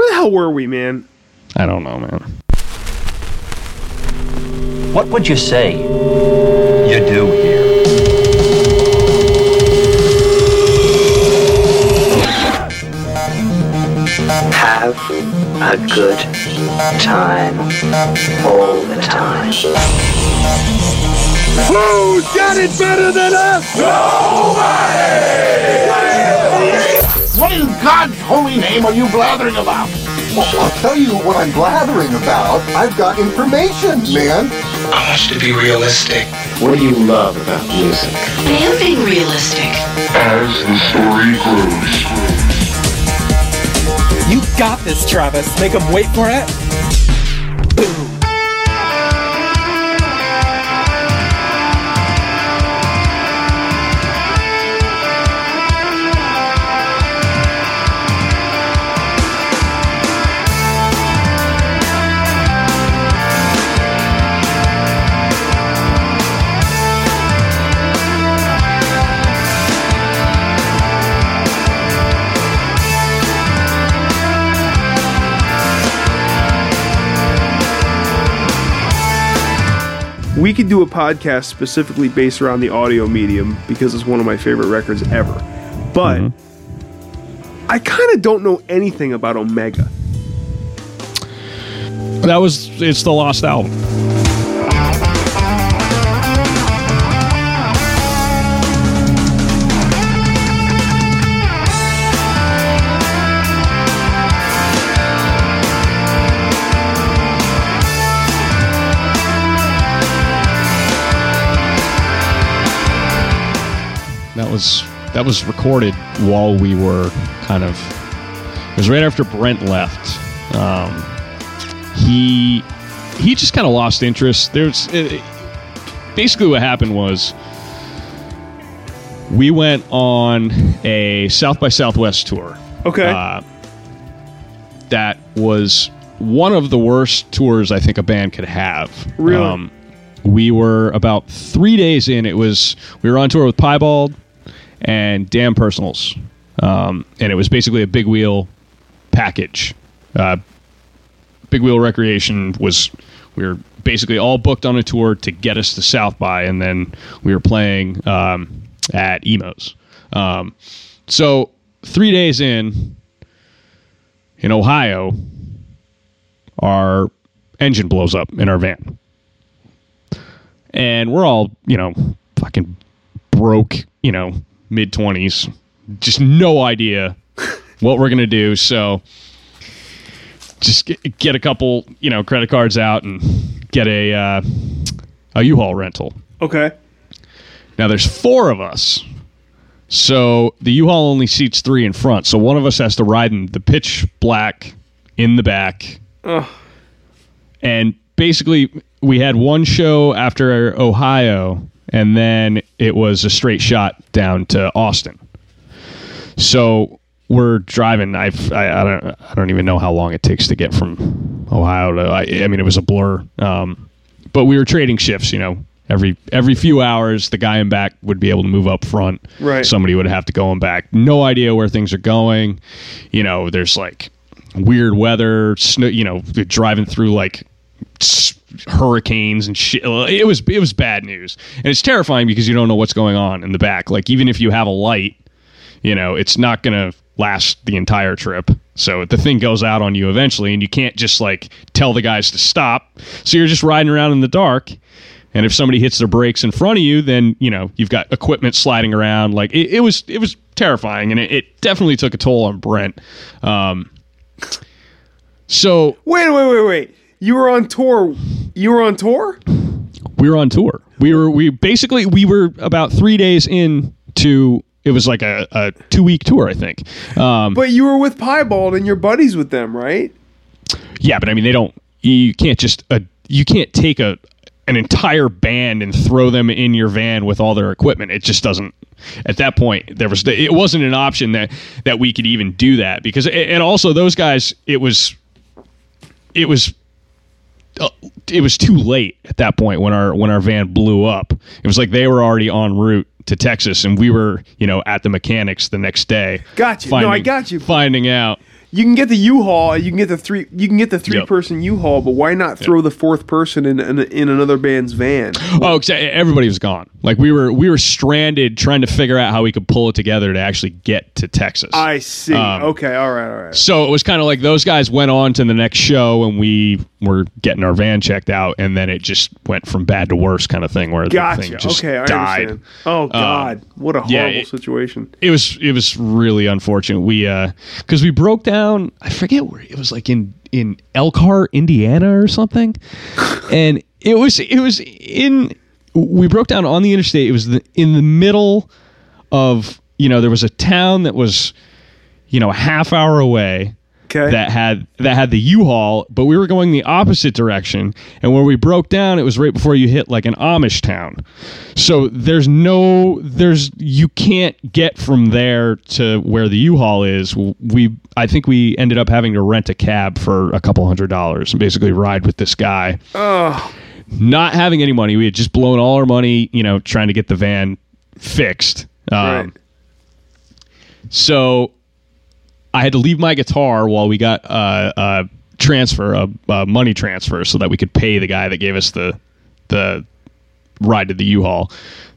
[0.00, 1.06] Where the hell were we, man?
[1.56, 2.22] I don't know, man.
[4.94, 7.60] What would you say you do here?
[14.54, 14.96] Have
[15.60, 16.18] a good
[16.98, 17.60] time
[18.46, 19.52] all the time.
[21.68, 23.76] Who's got it better than us?
[27.40, 29.88] What in God's holy name are you blathering about?
[30.36, 32.60] Well, I'll tell you what I'm blathering about.
[32.76, 34.50] I've got information, man.
[34.92, 36.26] I want you to be realistic.
[36.60, 38.12] What do you love about music?
[38.44, 39.72] Man being realistic.
[40.12, 42.20] As the story grows.
[44.28, 45.58] You got this, Travis.
[45.58, 46.69] Make them wait for it.
[80.40, 84.26] We could do a podcast specifically based around the audio medium because it's one of
[84.26, 85.34] my favorite records ever.
[85.92, 87.66] But mm-hmm.
[87.70, 89.86] I kind of don't know anything about Omega.
[92.22, 93.70] That was it's the lost album.
[114.60, 114.82] Was
[115.14, 117.08] that was recorded while we were
[117.42, 117.76] kind of.
[118.72, 120.18] It was right after Brent left.
[120.54, 121.02] Um,
[121.96, 122.60] he
[123.16, 124.52] he just kind of lost interest.
[124.52, 125.22] There's it,
[126.14, 127.32] basically what happened was
[129.30, 130.50] we went on
[130.84, 132.56] a South by Southwest tour.
[132.84, 133.10] Okay.
[133.10, 133.40] Uh,
[134.90, 138.90] that was one of the worst tours I think a band could have.
[139.06, 139.70] Um, Really?
[140.24, 142.26] we were about three days in.
[142.26, 144.14] It was we were on tour with Piebald
[144.82, 146.14] and Damn Personals,
[146.62, 148.48] um, and it was basically a big wheel
[149.12, 149.74] package.
[150.14, 150.36] Uh,
[151.50, 152.90] big wheel recreation was
[153.36, 156.60] we were basically all booked on a tour to get us to South by, and
[156.60, 156.92] then
[157.22, 159.74] we were playing um, at Emos.
[160.12, 160.54] Um,
[161.06, 161.50] so
[161.82, 162.96] three days in
[164.38, 165.12] in Ohio,
[166.60, 167.10] our
[167.58, 168.98] engine blows up in our van
[170.72, 171.92] and we're all you know
[172.36, 172.76] fucking
[173.30, 174.32] broke you know
[174.70, 175.52] mid 20s
[175.98, 177.16] just no idea
[177.80, 179.02] what we're gonna do so
[180.60, 183.20] just get, get a couple you know credit cards out and
[183.72, 184.42] get a uh,
[185.34, 186.70] a u-haul rental Okay.
[187.78, 189.04] now there's four of us
[189.88, 193.32] so the u-haul only seats three in front so one of us has to ride
[193.32, 194.72] in the pitch black
[195.16, 196.46] in the back Ugh.
[197.62, 198.70] and basically
[199.02, 204.72] we had one show after Ohio, and then it was a straight shot down to
[204.74, 205.18] Austin.
[206.36, 208.14] So we're driving.
[208.14, 211.46] I've, I I don't I don't even know how long it takes to get from
[211.52, 212.02] Ohio to.
[212.02, 213.24] I, I mean, it was a blur.
[213.38, 213.88] Um,
[214.32, 215.32] but we were trading shifts.
[215.32, 218.66] You know, every every few hours, the guy in back would be able to move
[218.66, 219.20] up front.
[219.38, 219.64] Right.
[219.64, 220.92] Somebody would have to go in back.
[220.92, 222.60] No idea where things are going.
[223.12, 224.10] You know, there's like
[224.54, 225.56] weird weather.
[225.56, 225.86] Snow.
[225.86, 227.46] You know, driving through like
[228.68, 229.82] hurricanes and shit.
[229.84, 233.16] It was it was bad news, and it's terrifying because you don't know what's going
[233.16, 233.90] on in the back.
[233.90, 235.16] Like even if you have a light,
[235.82, 238.50] you know it's not gonna last the entire trip.
[238.74, 242.02] So the thing goes out on you eventually, and you can't just like tell the
[242.02, 242.98] guys to stop.
[243.24, 244.70] So you're just riding around in the dark.
[245.32, 248.12] And if somebody hits their brakes in front of you, then you know you've got
[248.12, 249.32] equipment sliding around.
[249.34, 252.58] Like it, it was, it was terrifying, and it, it definitely took a toll on
[252.58, 253.00] Brent.
[253.42, 253.90] Um,
[255.46, 256.96] so Wait, wait, wait, wait.
[257.20, 258.14] You were on tour.
[258.54, 259.38] You were on tour?
[260.18, 260.82] we were on tour.
[260.98, 265.46] We were we basically we were about three days in to it was like a,
[265.52, 266.82] a two week tour, I think.
[267.16, 270.12] Um, But you were with Piebald and you're buddies with them, right?
[271.00, 271.74] yeah, but I mean they don't.
[272.00, 274.18] You can't just uh, you can't take a
[274.68, 278.12] an entire band and throw them in your van with all their equipment.
[278.12, 278.74] It just doesn't.
[279.26, 281.50] At that point, there was it wasn't an option that
[281.84, 285.14] that we could even do that because and also those guys it was
[286.34, 286.74] it was
[288.28, 291.32] it was too late at that point when our when our van blew up.
[291.32, 294.82] It was like they were already en route to Texas, and we were you know
[294.86, 296.42] at the mechanics the next day.
[296.56, 296.90] Got you.
[296.90, 297.60] No, I got you.
[297.60, 298.40] Finding out,
[298.72, 301.60] you can get the U-Haul, you can get the three, you can get the three-person
[301.60, 305.32] U-Haul, but why not throw the fourth person in, in in another band's van?
[305.62, 306.88] Oh, everybody was gone.
[307.02, 309.94] Like we were we were stranded trying to figure out how we could pull it
[309.94, 311.70] together to actually get to Texas.
[311.72, 312.34] I see.
[312.34, 313.54] Um, okay, all right, all right.
[313.54, 316.38] So it was kind of like those guys went on to the next show, and
[316.38, 320.16] we were getting our van checked out, and then it just went from bad to
[320.16, 321.42] worse, kind of thing, where the Gotcha.
[321.42, 322.40] thing just Okay, I died.
[322.50, 322.60] understand.
[322.86, 325.12] Oh God, what a horrible yeah, it- situation.
[325.20, 327.00] It was it was really unfortunate.
[327.00, 328.92] We uh because we broke down.
[329.00, 332.74] I forget where it was, like in in Elkhart, Indiana, or something,
[333.52, 335.52] and it was it was in.
[335.94, 337.28] We broke down on the interstate.
[337.28, 338.70] It was the, in the middle
[339.32, 341.52] of you know there was a town that was
[342.28, 343.74] you know a half hour away
[344.10, 344.30] Okay.
[344.30, 347.94] that had that had the U-Haul, but we were going the opposite direction.
[348.22, 351.24] And when we broke down, it was right before you hit like an Amish town.
[351.76, 357.36] So there's no there's you can't get from there to where the U-Haul is.
[357.36, 361.08] We I think we ended up having to rent a cab for a couple hundred
[361.10, 362.98] dollars and basically ride with this guy.
[363.14, 363.74] Oh,
[364.08, 367.14] Not having any money, we had just blown all our money, you know, trying to
[367.14, 367.78] get the van
[368.18, 368.86] fixed.
[369.12, 369.50] Um, right.
[371.10, 371.70] so
[372.72, 375.28] I had to leave my guitar while we got uh, a
[375.58, 378.92] transfer, a, a money transfer, so that we could pay the guy that gave us
[378.92, 379.18] the
[379.68, 380.04] the
[380.80, 381.70] ride to the U-Haul.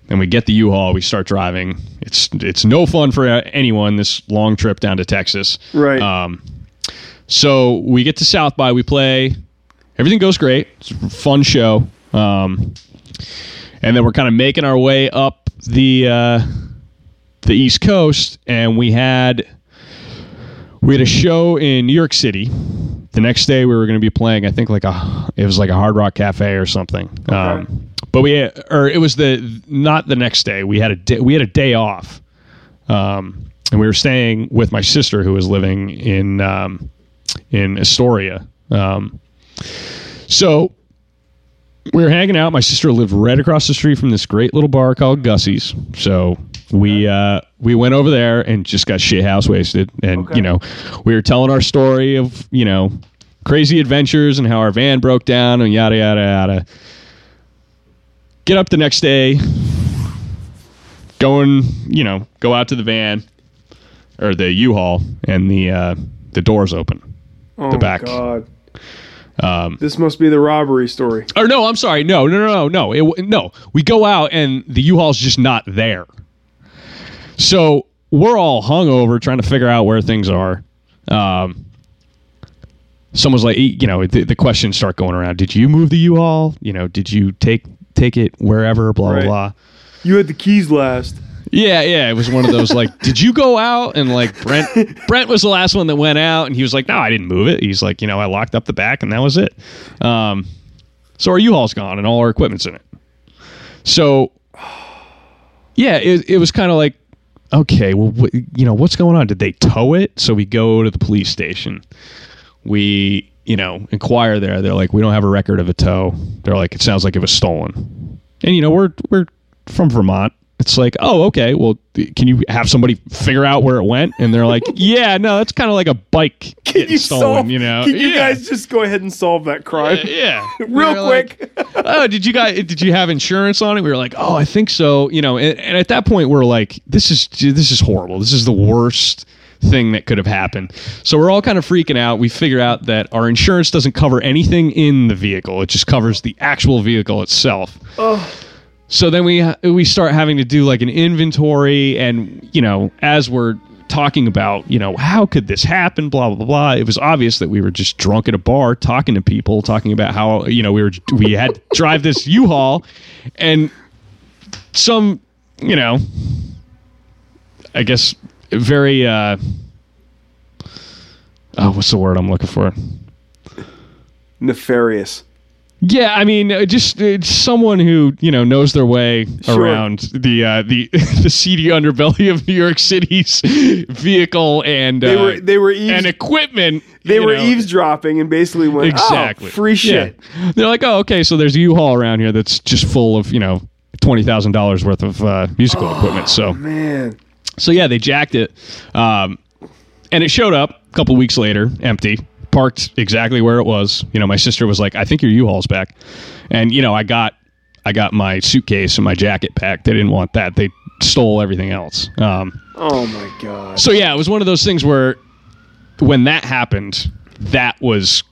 [0.10, 1.78] And we get the U-Haul, we start driving.
[2.02, 5.58] It's it's no fun for uh, anyone this long trip down to Texas.
[5.74, 6.02] Right.
[6.02, 6.42] Um,
[7.28, 9.36] so we get to South by, we play.
[9.98, 10.68] Everything goes great.
[10.80, 11.88] It's a fun show.
[12.12, 12.74] Um,
[13.82, 16.40] and then we're kind of making our way up the uh,
[17.42, 19.48] the East Coast, and we had
[20.84, 22.50] we had a show in New York City.
[23.12, 24.46] The next day, we were going to be playing.
[24.46, 27.10] I think like a it was like a Hard Rock Cafe or something.
[27.30, 30.64] Um, but we had, or it was the not the next day.
[30.64, 32.22] We had a day, we had a day off,
[32.90, 36.90] um, and we were staying with my sister who was living in um,
[37.52, 38.46] in Astoria.
[38.70, 39.20] Um,
[40.28, 40.74] so
[41.94, 42.52] we were hanging out.
[42.52, 45.74] My sister lived right across the street from this great little bar called Gussie's.
[45.96, 46.38] So
[46.72, 49.92] we uh, we went over there and just got shit house wasted.
[50.02, 50.60] And you know,
[51.06, 52.92] we were telling our story of you know
[53.46, 56.66] crazy adventures and how our van broke down and yada yada yada.
[58.46, 59.40] Get up the next day,
[61.20, 63.24] going you know go out to the van
[64.20, 65.96] or the U-Haul and the uh,
[66.32, 67.02] the doors open.
[67.58, 68.04] oh the back.
[68.06, 68.48] God.
[69.40, 71.26] Um, This must be the robbery story.
[71.36, 72.04] or no, I'm sorry.
[72.04, 73.14] No, no, no, no, no.
[73.16, 76.06] It, no, we go out and the U-Haul's just not there.
[77.38, 80.64] So we're all hungover trying to figure out where things are.
[81.08, 81.66] Um,
[83.14, 85.38] someone's like, you know, the, the questions start going around.
[85.38, 86.56] Did you move the U-Haul?
[86.62, 87.66] You know, did you take
[87.96, 88.94] take it wherever?
[88.94, 89.26] Blah Right.
[89.26, 89.54] blah blah.
[90.04, 91.16] You had the keys last.
[91.52, 92.10] Yeah, yeah.
[92.10, 93.96] It was one of those like, did you go out?
[93.96, 94.68] And like Brent,
[95.08, 97.28] Brent was the last one that went out, and he was like, no, I didn't
[97.28, 97.62] move it.
[97.62, 99.54] He's like, you know, I locked up the back, and that was it.
[100.02, 100.46] Um,
[101.20, 102.82] so our U-Haul's gone, and all our equipment's in it.
[103.84, 104.32] So,
[105.76, 106.96] yeah, it, it was kind of like,
[107.54, 108.14] okay, well,
[108.56, 109.28] you know, what's going on?
[109.28, 110.20] Did they tow it?
[110.20, 111.84] So we go to the police station.
[112.66, 114.62] We, you know, inquire there.
[114.62, 116.14] They're like, we don't have a record of a tow.
[116.44, 118.20] They're like, it sounds like it was stolen.
[118.44, 119.26] And you know, we're we're
[119.68, 120.34] from Vermont.
[120.64, 121.54] It's like, oh, okay.
[121.54, 121.78] Well,
[122.16, 124.14] can you have somebody figure out where it went?
[124.18, 127.22] And they're like, yeah, no, that's kind of like a bike getting stolen.
[127.22, 128.32] solve- you know, Can you yeah.
[128.32, 130.00] guys just go ahead and solve that crime?
[130.06, 131.68] yeah, Real They're like, quick.
[131.76, 132.56] oh, did you guys?
[132.64, 133.82] Did you have insurance on it?
[133.82, 135.10] We were like, oh, I think so.
[135.10, 138.20] You know, and, and at that point, we're like, this is this is horrible.
[138.20, 139.26] This is the worst
[139.62, 140.74] thing that could have happened.
[141.04, 142.20] So we're all kind of freaking out.
[142.20, 146.22] We figure out that our insurance doesn't cover anything in the vehicle; it just covers
[146.22, 147.78] the actual vehicle itself.
[148.94, 153.28] So then we we start having to do like an inventory, and you know, as
[153.28, 153.56] we're
[153.88, 156.10] talking about, you know, how could this happen?
[156.10, 156.74] Blah blah blah.
[156.74, 159.92] It was obvious that we were just drunk at a bar, talking to people, talking
[159.92, 162.86] about how you know we were we had to drive this U-Haul,
[163.38, 163.72] and
[164.74, 165.20] some,
[165.60, 165.98] you know,
[167.74, 168.14] I guess
[168.52, 169.08] very.
[169.08, 169.38] uh
[171.58, 172.76] Oh, what's the word I'm looking for?
[174.40, 175.24] Nefarious.
[175.86, 179.60] Yeah, I mean, uh, just uh, someone who you know knows their way Sure.
[179.62, 180.88] around the uh, the
[181.24, 183.42] the seedy underbelly of New York City's
[183.90, 186.84] vehicle and They uh, were they were eaves- and equipment.
[187.04, 187.44] they were know.
[187.44, 190.18] eavesdropping and basically went exactly oh, free shit.
[190.40, 190.52] Yeah.
[190.56, 193.40] They're like, oh, okay, so there's a U-Haul around here that's just full of you
[193.40, 193.62] know
[194.00, 196.30] twenty thousand dollars worth of uh, musical equipment.
[196.30, 197.18] So Man,
[197.58, 198.54] so yeah, they jacked it,
[198.96, 199.38] um,
[200.14, 202.20] and it showed up a couple weeks later, empty,
[202.54, 204.06] parked exactly where it was.
[204.14, 205.96] You know, my sister was like, "I think your U-Haul's back,"
[206.50, 207.34] and you know, I got
[207.86, 209.84] I got my suitcase and my jacket back.
[209.84, 210.56] They didn't want that.
[210.56, 210.70] They
[211.02, 212.10] stole everything else.
[212.20, 213.80] Um, oh my god.
[213.80, 215.18] so yeah, it was one of those things where
[216.00, 218.24] when that happened, that was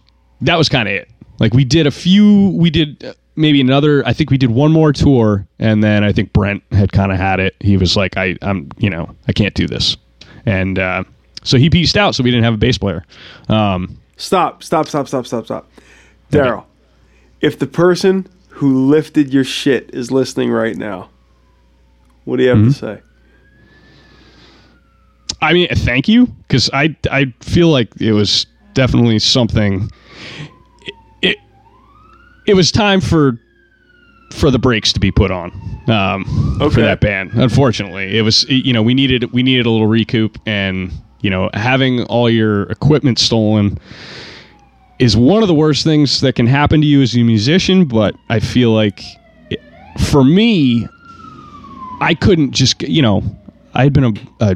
[0.42, 1.10] that was kind of it.
[1.40, 4.06] Like we did a few, we did uh, maybe another.
[4.06, 7.18] I think we did one more tour, and then I think Brent had kind of
[7.18, 7.56] had it.
[7.60, 9.98] He was like, I, I'm, you know, I can't do this,
[10.46, 11.04] and uh,
[11.44, 12.14] so he pieced out.
[12.16, 13.04] So we didn't have a bass player.
[13.50, 15.68] Um, Stop, stop, stop, stop, stop, stop.
[16.32, 16.66] Daryl,
[17.42, 21.10] if the person who lifted your shit is listening right now,
[22.26, 22.68] what do you have Mm-hmm.
[22.68, 23.02] to say?
[25.42, 29.90] I mean, thank you because I I feel like it was definitely something.
[30.86, 31.38] It, it
[32.46, 33.40] it was time for
[34.34, 35.52] for the brakes to be put on
[35.88, 36.26] um,
[36.72, 37.32] for that band.
[37.34, 41.50] Unfortunately, it was you know we needed we needed a little recoup, and you know
[41.54, 43.78] having all your equipment stolen
[45.00, 47.86] is one of the worst things that can happen to you as a musician.
[47.86, 49.02] But I feel like
[49.50, 49.60] it,
[50.00, 50.88] for me,
[52.00, 53.24] I couldn't just you know
[53.74, 54.56] I had been a, a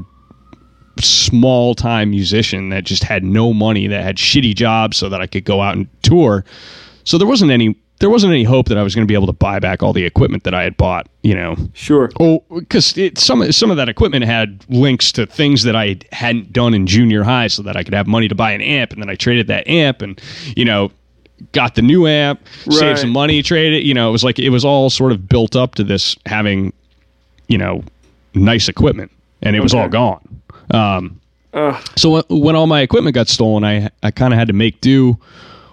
[1.01, 5.27] small time musician that just had no money that had shitty jobs so that I
[5.27, 6.45] could go out and tour.
[7.03, 9.27] So there wasn't any there wasn't any hope that I was going to be able
[9.27, 11.55] to buy back all the equipment that I had bought, you know.
[11.73, 12.11] Sure.
[12.19, 16.73] Oh, cuz some some of that equipment had links to things that I hadn't done
[16.73, 19.09] in junior high so that I could have money to buy an amp and then
[19.09, 20.19] I traded that amp and
[20.55, 20.91] you know
[21.51, 22.75] got the new amp, Right.
[22.77, 25.27] saved some money, traded it, you know, it was like it was all sort of
[25.27, 26.73] built up to this having
[27.47, 27.83] you know
[28.33, 29.11] nice equipment
[29.41, 30.41] and it was all gone.
[30.71, 31.19] Um,
[31.53, 31.81] Ugh.
[31.95, 34.81] so when, when all my equipment got stolen, I I kind of had to make
[34.81, 35.17] do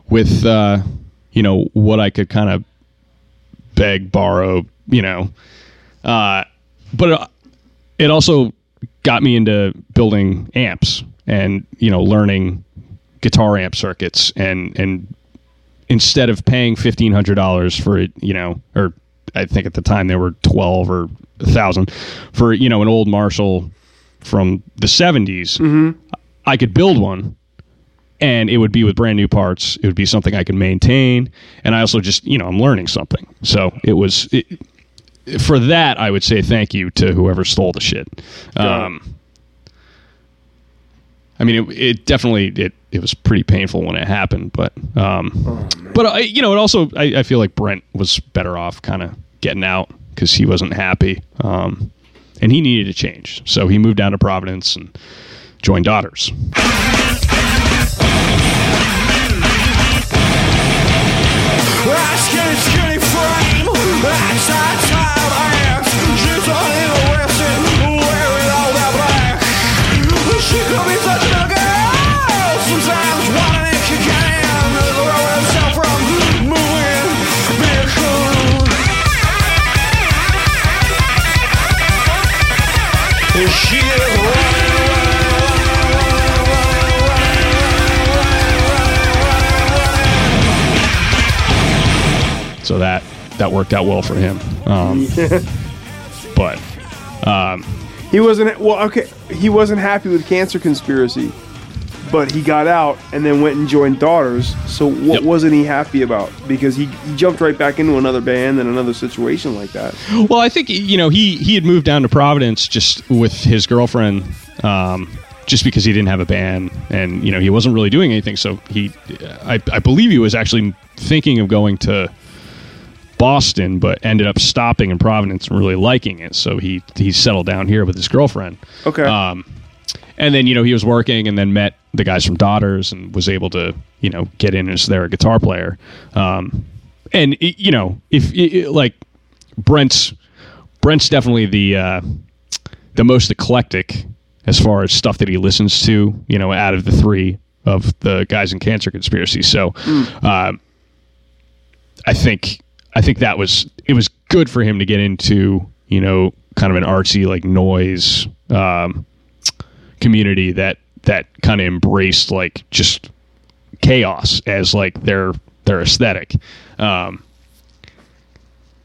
[0.09, 0.79] with uh,
[1.33, 2.65] you know what I could kind of
[3.75, 5.31] beg, borrow, you know.
[6.05, 6.45] Uh,
[6.95, 7.29] but it,
[7.99, 8.53] it also
[9.03, 12.65] got me into building amps and you know learning
[13.21, 15.15] guitar amp circuits and and
[15.89, 18.93] instead of paying fifteen hundred dollars for it, you know, or
[19.35, 21.09] I think at the time they were twelve or
[21.41, 21.91] a thousand
[22.33, 23.71] for you know an old Marshall
[24.21, 25.59] from the 70s,
[26.47, 27.37] I could build one
[28.23, 29.77] and it would be with brand new parts.
[29.77, 31.31] It would be something I could maintain.
[31.65, 33.27] And I also just, you know, I'm learning something.
[33.43, 34.47] So it was, it,
[35.41, 38.09] for that, I would say thank you to whoever stole the shit.
[38.57, 39.15] Um,
[41.39, 45.69] I mean, it, it definitely, it, it was pretty painful when it happened, but, um,
[45.95, 49.03] but I, you know, it also, I, I feel like Brent was better off kind
[49.03, 51.23] of getting out because he wasn't happy.
[51.41, 51.91] Um,
[52.41, 53.43] and he needed a change.
[53.51, 54.97] So he moved down to Providence and
[55.63, 56.33] joined Daughters.
[62.33, 62.92] Get, yes.
[92.63, 93.03] So that
[93.39, 94.39] that worked out well for him.
[94.67, 95.07] Um,
[96.37, 96.59] but
[97.27, 97.63] um,
[98.11, 98.79] He wasn't well.
[98.87, 101.33] Okay, he wasn't happy with Cancer Conspiracy,
[102.11, 104.55] but he got out and then went and joined Daughters.
[104.71, 105.23] So what Yep.
[105.23, 106.31] wasn't he happy about?
[106.47, 109.95] Because he, he jumped right back into another band and another situation like that.
[110.29, 113.67] well, I think you know he he had moved down to Providence just with his
[113.67, 114.25] girlfriend,
[114.63, 115.11] um,
[115.47, 118.37] just because he didn't have a band and you know he wasn't really doing anything.
[118.37, 118.93] So he,
[119.45, 122.11] I, I believe he was actually thinking of going to
[123.23, 126.35] Boston, but ended up stopping in Providence and really liking it.
[126.35, 128.57] So he he settled down here with his girlfriend.
[128.85, 129.05] Okay.
[129.05, 129.45] Um,
[130.19, 133.15] and then you know he was working, and then met the guys from Daughters, and
[133.15, 135.79] was able to you know get in as their guitar player.
[136.15, 136.65] Um,
[137.13, 138.95] and i- you know if i- i- like
[139.57, 140.13] Brent's
[140.81, 142.01] Brent's definitely the uh,
[142.97, 144.05] the most eclectic
[144.47, 146.13] as far as stuff that he listens to.
[146.27, 149.43] You know, out of the three of the guys in Cancer Conspiracy.
[149.43, 149.73] So.
[150.23, 150.55] Uh,
[152.05, 152.59] I think
[152.95, 156.71] I think that was it was good for him to get into you know kind
[156.71, 159.07] of an artsy like noise um,
[160.01, 163.11] community that that kind of embraced like just
[163.81, 165.33] chaos as like their
[165.65, 166.35] their aesthetic.
[166.79, 167.23] Um,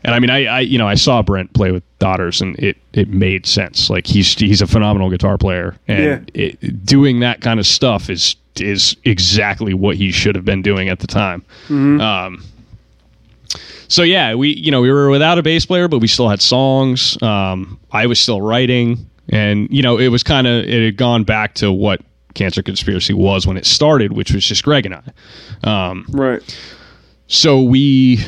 [0.04, 2.78] and I mean, I, I you know I saw Brent play with Daughters, and it
[2.94, 3.90] it made sense.
[3.90, 8.36] Like he's he's a phenomenal guitar player, and it, doing that kind of stuff is
[8.60, 11.44] is exactly what he should have been doing at the time.
[12.02, 12.44] Um,
[13.88, 16.42] so yeah, we you know we were without a bass player, but we still had
[16.42, 17.22] songs.
[17.22, 21.24] Um, I was still writing, and you know it was kind of it had gone
[21.24, 22.02] back to what
[22.34, 25.90] Cancer Conspiracy was when it started, which was just Greg and I.
[25.90, 26.42] Um, right.
[27.28, 28.24] so we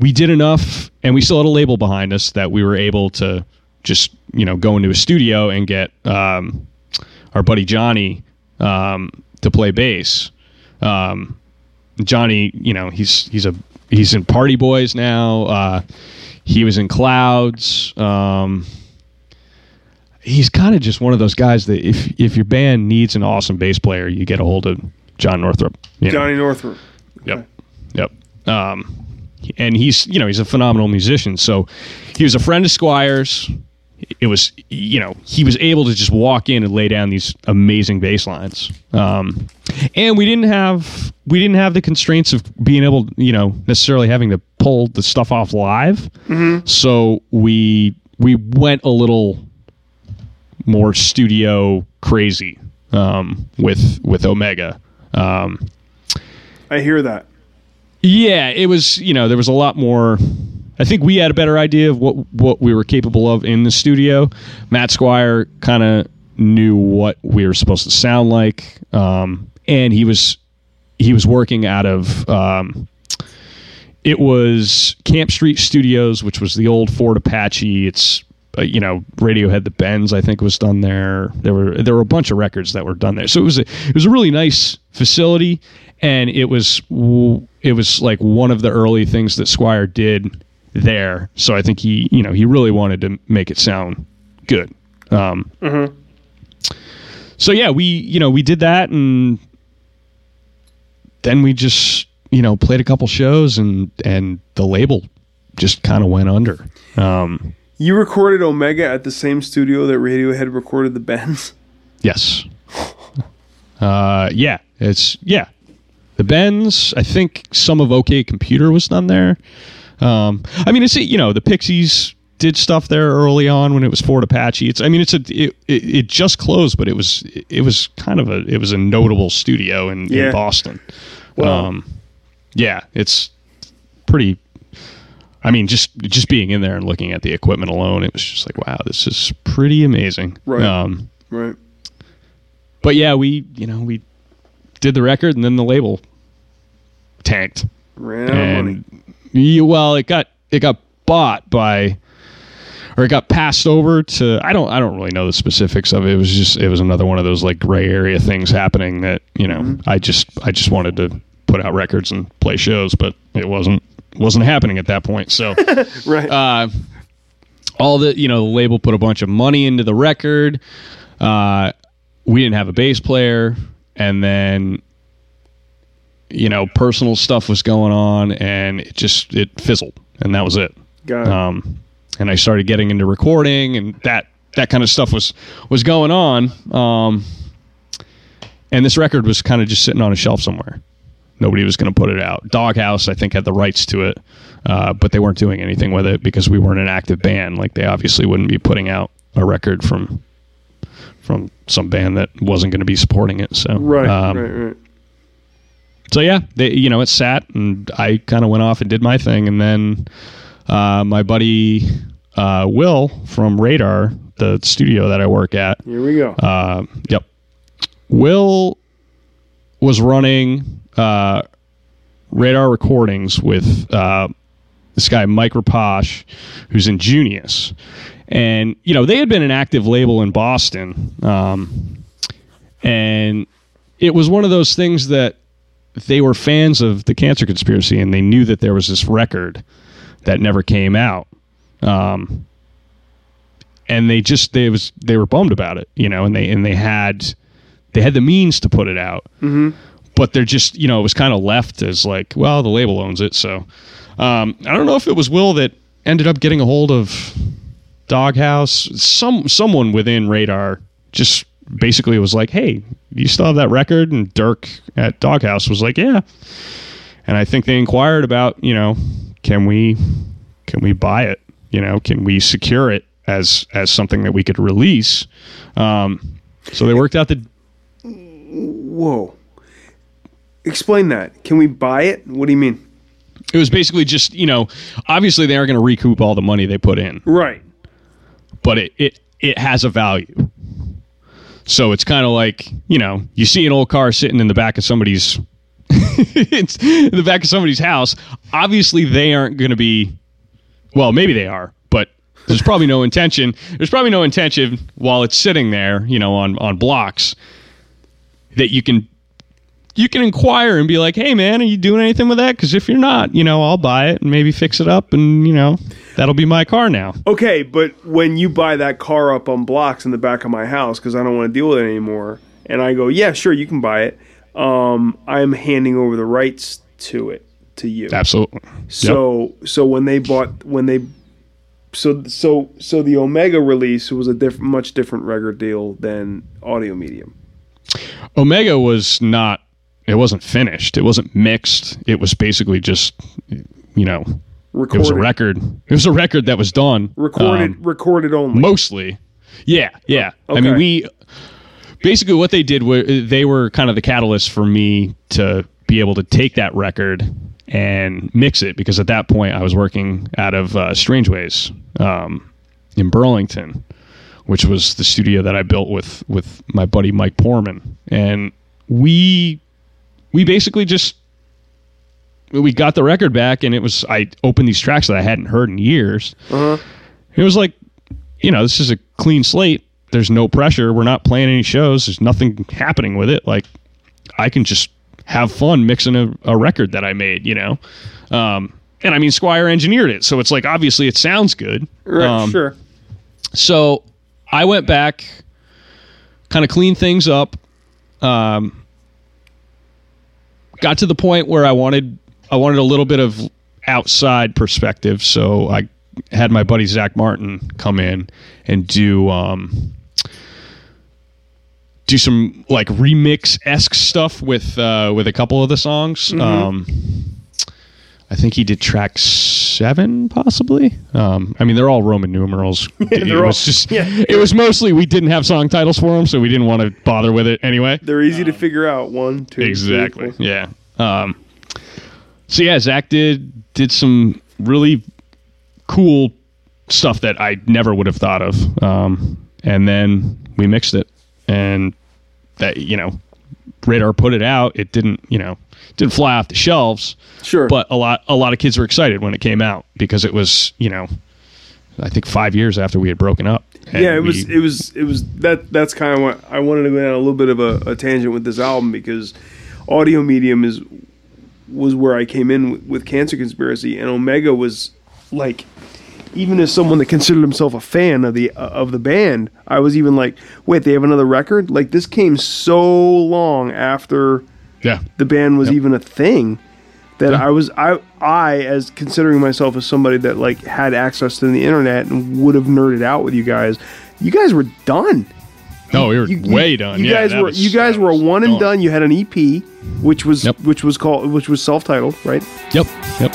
[0.00, 3.10] we did enough, and we still had a label behind us that we were able
[3.10, 3.44] to
[3.82, 6.66] just you know go into a studio and get um,
[7.34, 8.22] our buddy Johnny
[8.60, 9.10] um,
[9.42, 10.30] to play bass.
[10.80, 11.38] Um,
[12.04, 13.54] Johnny, you know, he's he's a
[13.90, 15.42] he's in Party Boys now.
[15.44, 15.82] Uh,
[16.44, 17.92] he was in Clouds.
[17.96, 18.64] Um,
[20.20, 23.22] he's kind of just one of those guys that if if your band needs an
[23.22, 24.80] awesome bass player, you get a hold of
[25.18, 25.76] John Northrup.
[26.00, 26.12] you know.
[26.12, 26.78] Johnny Northrup.
[27.24, 27.46] Yep.
[27.94, 28.12] Yep.
[28.46, 29.06] Um,
[29.56, 31.36] and he's you know he's a phenomenal musician.
[31.36, 31.66] So
[32.16, 33.50] he was a friend of Squires.
[34.20, 37.34] It was you know he was able to just walk in and lay down these
[37.46, 38.72] amazing bass lines.
[38.92, 39.48] Um,
[39.94, 44.08] and we didn't have we didn't have the constraints of being able you know necessarily
[44.08, 46.10] having to pull the stuff off live.
[46.64, 49.38] So we we went a little
[50.66, 52.58] more studio crazy
[52.92, 54.80] um, with with Omega.
[55.14, 55.58] Um,
[56.70, 57.26] I hear that.
[58.02, 58.98] yeah, it was.
[58.98, 60.18] You know, there was a lot more.
[60.78, 63.64] I think we had a better idea of what what we were capable of in
[63.64, 64.30] the studio.
[64.70, 66.06] Matt Squire kind of
[66.36, 70.38] knew what we were supposed to sound like, um, and he was
[70.98, 72.28] he was working out of.
[72.28, 72.88] Um,
[74.04, 77.86] it was Camp Street Studios, which was the old Fort Apache.
[77.86, 78.24] It's
[78.56, 81.32] uh, you know Radiohead, the Bends, I think was done there.
[81.36, 83.26] There were there were a bunch of records that were done there.
[83.26, 85.60] So it was a, it was a really nice facility,
[86.00, 86.80] and it was
[87.62, 91.30] it was like one of the early things that Squire did there.
[91.34, 94.04] So I think he you know he really wanted to make it sound
[94.46, 94.72] good.
[95.10, 95.50] Um,
[97.36, 99.38] So yeah, we you know we did that, and
[101.22, 105.02] then we just you know played a couple shows, and and the label
[105.56, 106.64] just kind of went under.
[106.96, 111.52] Um, You recorded Omega at the same studio that Radiohead recorded the Bends.
[112.02, 112.44] Yes.
[113.80, 115.46] Uh, yeah, it's yeah.
[116.16, 116.92] The Bends.
[116.96, 119.36] I think some of OK Computer was done there.
[120.00, 123.90] Um, I mean, it's you know the Pixies did stuff there early on when it
[123.90, 124.68] was Fort Apache.
[124.68, 127.88] It's I mean it's a it, it, it just closed, but it was it was
[127.96, 130.26] kind of a it was a notable studio in, Yeah.
[130.26, 130.80] in Boston.
[131.36, 131.66] Wow.
[131.66, 131.84] Um,
[132.54, 133.30] yeah, it's
[134.06, 134.38] pretty.
[135.44, 138.22] I mean, just just being in there and looking at the equipment alone, it was
[138.24, 140.36] just like, wow, this is pretty amazing.
[140.46, 140.62] Right.
[140.64, 141.54] Um, Right.
[142.82, 144.00] but yeah, we you know we
[144.80, 146.00] did the record and then the label
[147.24, 147.66] tanked.
[147.96, 148.84] Ran out of money.
[149.34, 151.96] And yeah, well, it got it got bought by
[152.96, 156.04] or it got passed over to I don't I don't really know the specifics of
[156.06, 156.12] it.
[156.12, 159.22] It was just it was another one of those like gray area things happening that,
[159.36, 159.88] you know, Mm-hmm.
[159.88, 163.82] I just I just wanted to put out records and play shows, but it wasn't
[164.16, 165.30] wasn't happening at that point.
[165.32, 165.54] So
[166.06, 166.28] Right.
[166.28, 166.68] uh,
[167.78, 170.60] all the you know the label put a bunch of money into the record
[171.20, 171.72] uh,
[172.24, 173.56] we didn't have a bass player
[173.96, 174.82] and then
[176.30, 180.56] you know personal stuff was going on and it just it fizzled and that was
[180.56, 180.74] it
[181.06, 181.28] Got it.
[181.28, 181.78] um,
[182.18, 185.32] and i started getting into recording and that that kind of stuff was
[185.70, 187.24] was going on um,
[188.70, 190.80] and this record was kind of just sitting on a shelf somewhere
[191.40, 194.18] nobody was going to put it out doghouse i think had the rights to it
[194.66, 197.74] uh, but they weren't doing anything with it because we weren't an active band like
[197.74, 200.22] they obviously wouldn't be putting out a record from
[201.22, 204.08] from some band that wasn't going to be supporting it so right.
[204.08, 204.50] um, right.
[204.50, 204.76] Right.
[206.12, 209.02] So yeah, they, you know, it sat, and I kind of went off and did
[209.02, 210.08] my thing, and then
[210.66, 211.86] uh, my buddy
[212.36, 216.30] uh, Will from Radar, the studio that I work at, Here we go.
[216.32, 217.24] uh, yep,
[218.08, 218.78] Will
[219.80, 221.42] was running uh,
[222.30, 224.28] Radar Recordings with uh,
[224.94, 226.24] this guy Mike Repasch,
[226.70, 227.74] who's in Junius,
[228.28, 232.02] and you know they had been an active label in Boston, um,
[232.82, 233.46] and
[233.98, 235.36] it was one of those things that
[236.06, 239.62] they were fans of the Cancer Conspiracy, and they knew that there was this record
[240.24, 241.28] that never came out.
[241.82, 242.46] Um,
[243.88, 246.64] and they just they was they were bummed about it, you know, and they and
[246.64, 247.34] they had
[247.92, 249.70] they had the means to put it out, mm-hmm.
[250.14, 253.00] but they're just you know it was kind of left as like well the label
[253.00, 253.66] owns it, so
[254.18, 255.72] um, I don't know if it was Will that
[256.04, 257.34] ended up getting a hold of
[258.08, 260.80] Doghouse, some someone within Radar
[261.12, 261.44] just
[261.76, 264.12] basically it was like, hey, you still have that record?
[264.12, 266.20] And Dirk at Doghouse was like, yeah,
[267.26, 268.96] and I think they inquired about you know
[269.42, 269.96] can we
[270.66, 271.40] can we buy it?
[271.70, 275.26] You know, can we secure it as as something that we could release?
[275.76, 276.40] Um,
[276.72, 277.42] so they worked out the
[278.04, 279.34] Whoa.
[280.64, 281.44] Explain that.
[281.44, 282.26] Can we buy it?
[282.26, 282.84] What do you mean?
[283.54, 284.66] it was basically just you know
[285.06, 287.62] obviously they aren't going to recoup all the money they put in, Right.
[288.62, 290.26] but it it it has a value.
[291.68, 294.54] So it's kind of like you know you see an old car sitting in the
[294.54, 295.38] back of somebody's
[295.90, 298.16] it's in the back of somebody's house.
[298.52, 300.18] Obviously they aren't going to be
[300.94, 302.08] well maybe they are, but
[302.46, 303.54] there's probably no intention.
[303.76, 307.36] There's probably no intention while it's sitting there, you know, on on blocks
[308.56, 309.06] that you can
[309.98, 312.72] you can inquire and be like, "Hey, man, are you doing anything with that?" Because
[312.72, 315.52] if you're not, you know, I'll buy it and maybe fix it up, and you
[315.52, 315.76] know,
[316.16, 317.14] that'll be my car now.
[317.26, 320.66] Okay, but when you buy that car up on blocks in the back of my
[320.66, 323.52] house because I don't want to deal with it anymore, and I go, "Yeah, sure,
[323.52, 324.18] you can buy it,"
[324.54, 327.44] um, I'm handing over the rights to it
[327.76, 328.08] to you.
[328.12, 328.60] Absolutely.
[328.88, 329.68] So, yep.
[329.68, 331.04] so when they bought when they
[331.92, 336.94] so so so the Omega release was a different, much different record deal than Audio
[336.94, 337.34] Medium.
[338.36, 339.60] Omega was not.
[340.08, 340.96] It wasn't finished.
[340.96, 341.98] It wasn't mixed.
[342.06, 343.14] It was basically just,
[343.94, 344.24] you know,
[344.72, 344.94] recorded.
[344.94, 345.58] it was a record.
[345.58, 347.12] It was a record that was done.
[347.14, 348.58] Recorded, um, recorded only.
[348.58, 349.18] Mostly,
[349.66, 350.30] yeah, yeah.
[350.48, 350.58] Okay.
[350.58, 351.06] I mean, we
[352.02, 356.00] basically what they did was they were kind of the catalyst for me to be
[356.00, 357.22] able to take that record
[357.68, 362.50] and mix it because at that point I was working out of uh, Strangeways um,
[362.96, 363.84] in Burlington,
[364.46, 368.52] which was the studio that I built with with my buddy Mike Porman, and
[368.88, 369.60] we
[370.32, 371.16] we basically just
[372.52, 375.46] we got the record back, and it was I opened these tracks that I hadn't
[375.46, 376.34] heard in years.
[376.50, 376.82] Uh-huh.
[377.36, 377.72] It was like,
[378.40, 379.84] you know, this is a clean slate.
[380.10, 380.92] There's no pressure.
[380.92, 382.06] We're not playing any shows.
[382.06, 383.46] There's nothing happening with it.
[383.46, 383.66] Like,
[384.38, 384.90] I can just
[385.26, 387.78] have fun mixing a, a record that I made, you know?
[388.30, 390.24] Um, and I mean, squire engineered it.
[390.24, 391.86] So it's like, obviously, it sounds good.
[392.04, 392.74] Right, um, sure.
[393.52, 394.02] So
[394.50, 395.24] I went back,
[396.48, 397.56] kind of cleaned things up.
[398.22, 398.84] Um,
[400.80, 402.18] got to the point where I wanted
[402.50, 403.38] I wanted a little bit of
[403.86, 405.88] outside perspective, so I
[406.32, 408.28] had my buddy Zach Martin come in
[408.66, 409.94] and do um,
[412.06, 416.28] do some like remix esque stuff with uh, with a couple of the songs.
[416.28, 416.40] Mm-hmm.
[416.40, 416.86] Um,
[418.30, 420.94] I think he did track seven, possibly.
[421.14, 422.88] Um, I mean, they're all Roman numerals.
[422.98, 424.04] Yeah, it was all, just, yeah.
[424.28, 426.90] it was mostly we didn't have song titles for them, so we didn't want to
[427.04, 427.98] bother with it anyway.
[428.02, 429.12] They're easy to figure out.
[429.12, 430.32] One, two, exactly.
[430.32, 430.68] Three, yeah.
[430.98, 431.42] Um,
[432.48, 435.02] so yeah, Zach did did some really
[435.86, 436.32] cool
[436.88, 441.08] stuff that I never would have thought of, um, and then we mixed it
[441.48, 441.94] and
[442.56, 443.18] that you know
[443.86, 445.56] radar put it out it didn't you know
[445.96, 449.22] didn't fly off the shelves sure but a lot a lot of kids were excited
[449.22, 451.06] when it came out because it was you know
[452.00, 454.96] i think five years after we had broken up yeah it we, was it was
[454.96, 457.48] it was that that's kind of what i wanted to go down a little bit
[457.48, 459.34] of a, a tangent with this album because
[459.88, 460.80] audio medium is
[461.72, 464.90] was where i came in with cancer conspiracy and omega was
[465.32, 465.64] like
[466.34, 469.80] even as someone that considered himself a fan of the uh, of the band, I
[469.80, 471.70] was even like, wait, they have another record?
[471.70, 474.44] Like this came so long after
[474.82, 475.00] yeah.
[475.16, 475.76] the band was yep.
[475.76, 476.58] even a thing
[477.18, 477.46] that yeah.
[477.46, 481.64] I was I I as considering myself as somebody that like had access to the
[481.64, 483.78] internet and would have nerded out with you guys.
[484.20, 485.26] You guys were done.
[485.92, 487.00] No, we were you, way done.
[487.00, 488.80] You yeah, guys were was, you guys were a one and done.
[488.80, 489.62] You had an EP,
[490.02, 490.58] which was yep.
[490.60, 492.44] which was called which was self titled, right?
[492.72, 492.86] Yep.
[493.20, 493.34] Yep.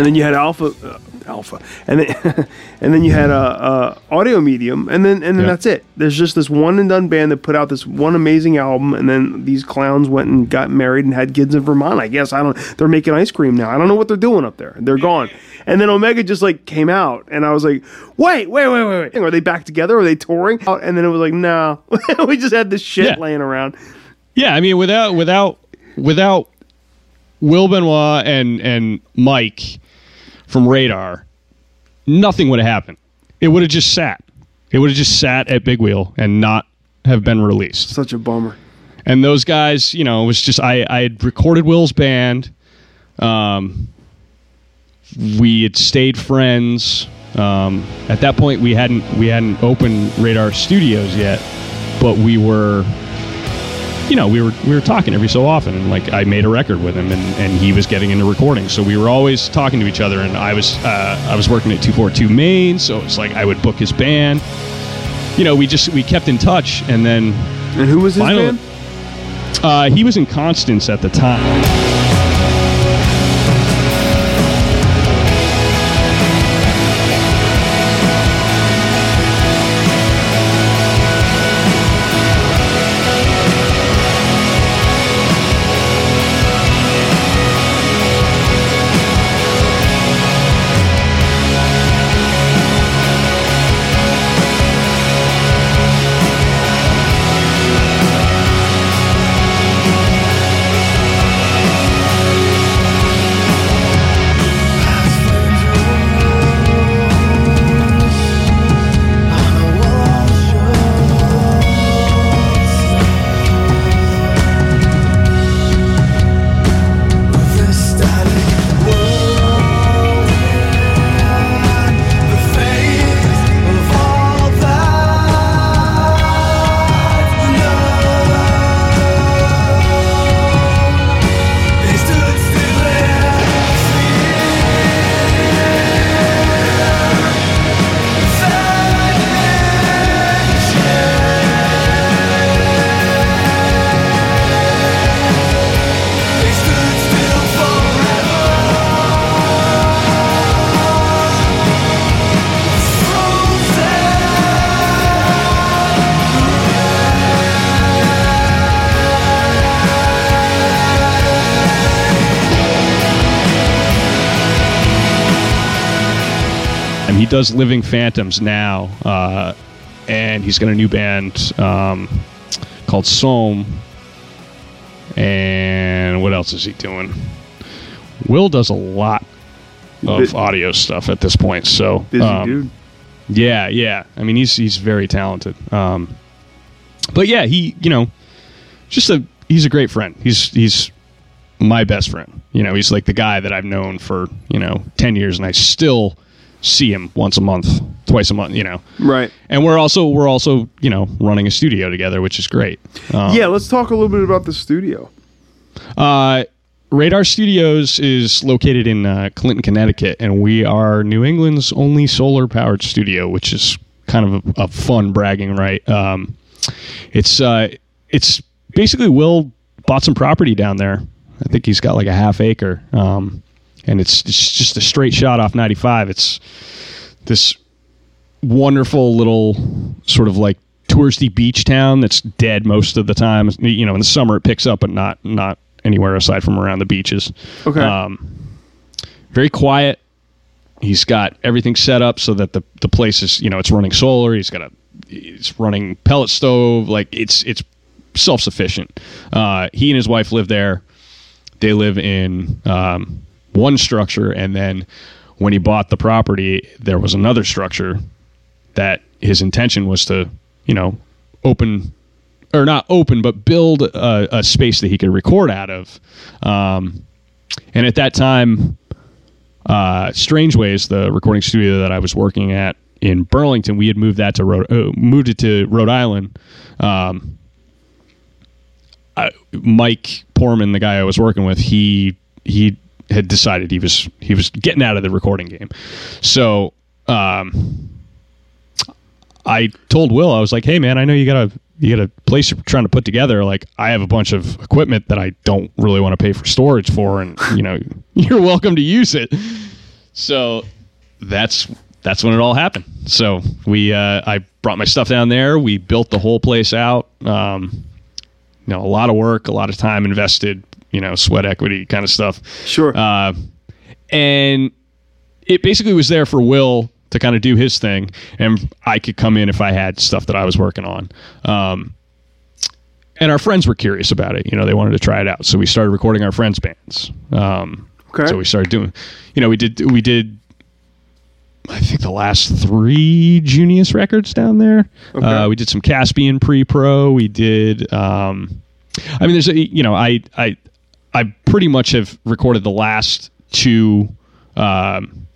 [0.00, 1.60] And then you had alpha uh, alpha.
[1.86, 2.48] And then
[2.80, 4.88] and then you had a, a audio medium.
[4.88, 5.84] And then and then that's it.
[5.94, 8.94] There's just this one and done band that put out this one amazing album.
[8.94, 12.32] And then these clowns went and got married and had kids in vermont i guess.
[12.32, 13.68] I don't they're making ice cream now.
[13.68, 14.74] I don't know what they're doing up there.
[14.80, 15.28] They're gone.
[15.66, 17.28] And then omega just like came out.
[17.30, 17.84] And i was like
[18.16, 19.22] wait wait wait wait, wait.
[19.22, 19.98] are they back together?
[19.98, 20.60] Are they touring?
[20.66, 21.82] And then it was like no.
[22.26, 23.18] We just had this shit yeah.
[23.18, 23.76] laying around.
[24.34, 25.58] Yeah i mean without without
[25.96, 26.48] without
[27.42, 29.80] Will Benoit and and Mike
[30.50, 31.24] from Radar,
[32.06, 32.98] nothing would have happened.
[33.40, 34.22] It would have just sat.
[34.72, 36.66] It would have just sat at Big Wheel and not
[37.04, 37.90] have been released.
[37.90, 38.56] Such a bummer.
[39.06, 42.52] And those guys, you know, it was just I I had recorded Will's band.
[43.18, 43.88] Um,
[45.38, 51.14] we had stayed friends Um, at that point, we hadn't we hadn't opened Radar Studios
[51.16, 51.40] yet,
[52.00, 52.84] but we were,
[54.10, 55.74] you know, we were we were talking every so often.
[55.74, 58.68] And like I made a record with him, and, and he was getting into recording,
[58.68, 60.20] so we were always talking to each other.
[60.20, 63.32] And I was uh, I was working at two four two Main, so it's like
[63.32, 64.42] I would book his band.
[65.38, 67.32] You know, we just we kept in touch, and then
[67.78, 68.58] and who was his finally, band?
[69.62, 71.89] Uh, he was in Constants at the time.
[167.30, 169.54] Does Living Phantoms now, uh,
[170.08, 172.08] and he's got a new band um,
[172.86, 173.64] called Sohm.
[175.16, 177.14] And what else is he doing?
[178.28, 179.24] Will does a lot
[180.06, 181.66] of audio stuff at this point.
[181.66, 182.70] So busy um, dude.
[183.28, 184.04] Yeah, yeah.
[184.16, 185.54] I mean, he's he's very talented.
[185.72, 186.14] Um,
[187.14, 188.10] but yeah, he you know,
[188.88, 190.16] just a he's a great friend.
[190.22, 190.90] He's he's
[191.60, 192.40] my best friend.
[192.52, 195.46] You know, he's like the guy that I've known for you know ten years, and
[195.46, 196.16] I still
[196.62, 198.80] see him once a month, twice a month, you know.
[198.98, 199.30] Right.
[199.48, 202.80] And we're also we're also you know running a studio together, which is great.
[203.14, 205.10] Um, yeah, let's talk a little bit about the studio.
[205.96, 206.44] Uh,
[206.92, 212.48] Radar Studios is located in uh, Clinton, Connecticut, and we are New England's only solar
[212.48, 215.88] powered studio, which is kind of a, a fun bragging right.
[215.88, 216.36] Um,
[217.12, 217.68] it's uh,
[218.08, 218.42] it's
[218.74, 219.52] basically Will
[219.86, 221.00] bought some property down there.
[221.40, 222.82] I think he's got like a half acre.
[222.92, 223.42] Um,
[223.86, 226.10] and it's, it's just a straight shot off 95.
[226.10, 226.40] It's
[227.24, 227.56] this
[228.42, 229.54] wonderful little
[230.06, 233.50] sort of like touristy beach town that's dead most of the time.
[233.58, 236.80] You know, in the summer it picks up, but not not anywhere aside from around
[236.80, 237.32] the beaches.
[237.66, 237.80] Okay.
[237.80, 238.58] Um,
[239.30, 239.98] very quiet.
[240.80, 243.92] He's got everything set up so that the the place is you know it's running
[243.92, 244.34] solar.
[244.34, 244.70] He's got a
[245.08, 246.88] it's running pellet stove.
[246.88, 247.62] Like it's it's
[248.14, 249.00] self sufficient.
[249.32, 250.82] Uh, he and his wife live there.
[251.60, 253.24] They live in um,
[253.60, 254.86] one structure, and then
[255.38, 257.98] when he bought the property, there was another structure
[258.74, 260.28] that his intention was to,
[260.66, 260.96] you know,
[261.44, 261.92] open
[262.52, 266.00] or not open, but build a, a space that he could record out of.
[266.42, 267.04] Um,
[267.74, 268.76] and at that time,
[269.66, 273.96] uh, Strange Ways, the recording studio that I was working at in Burlington, we had
[273.96, 276.38] moved that to Rhode, uh, moved it to Rhode Island.
[276.80, 277.38] Um,
[279.16, 282.76] I, Mike Porman, the guy I was working with, he he
[283.10, 285.68] had decided he was he was getting out of the recording game.
[286.20, 286.72] So
[287.08, 287.88] um,
[289.46, 292.02] I told Will, I was like, "Hey, man, I know you got a you got
[292.04, 293.42] a place you're trying to put together.
[293.42, 296.44] Like, I have a bunch of equipment that I don't really want to pay for
[296.46, 297.78] storage for, and you know,
[298.14, 299.34] you're welcome to use it."
[300.12, 300.64] So
[301.20, 301.68] that's
[302.02, 302.84] that's when it all happened.
[303.06, 305.58] So we uh, I brought my stuff down there.
[305.58, 307.08] We built the whole place out.
[307.24, 307.84] Um,
[308.66, 311.86] you know, a lot of work, a lot of time invested you know, sweat equity
[311.86, 312.40] kind of stuff.
[312.66, 312.96] Sure.
[312.96, 313.32] Uh,
[314.10, 314.70] and
[315.42, 319.16] it basically was there for Will to kind of do his thing, and I could
[319.16, 321.10] come in if I had stuff that I was working on.
[321.44, 321.94] Um,
[323.16, 324.50] and our friends were curious about it.
[324.50, 327.10] You know, they wanted to try it out, so we started recording our friends' bands.
[327.32, 328.26] Um, okay.
[328.26, 328.92] So we started doing,
[329.34, 330.38] you know, we did we did.
[331.68, 334.88] I think the last three Junius records down there.
[335.14, 335.24] Okay.
[335.24, 337.12] Uh, we did some Caspian pre-pro.
[337.12, 337.92] We did.
[337.92, 338.62] Um,
[339.20, 340.56] I mean, there's a you know, I I
[341.14, 344.08] I pretty much have recorded the last two
[344.56, 345.26] um,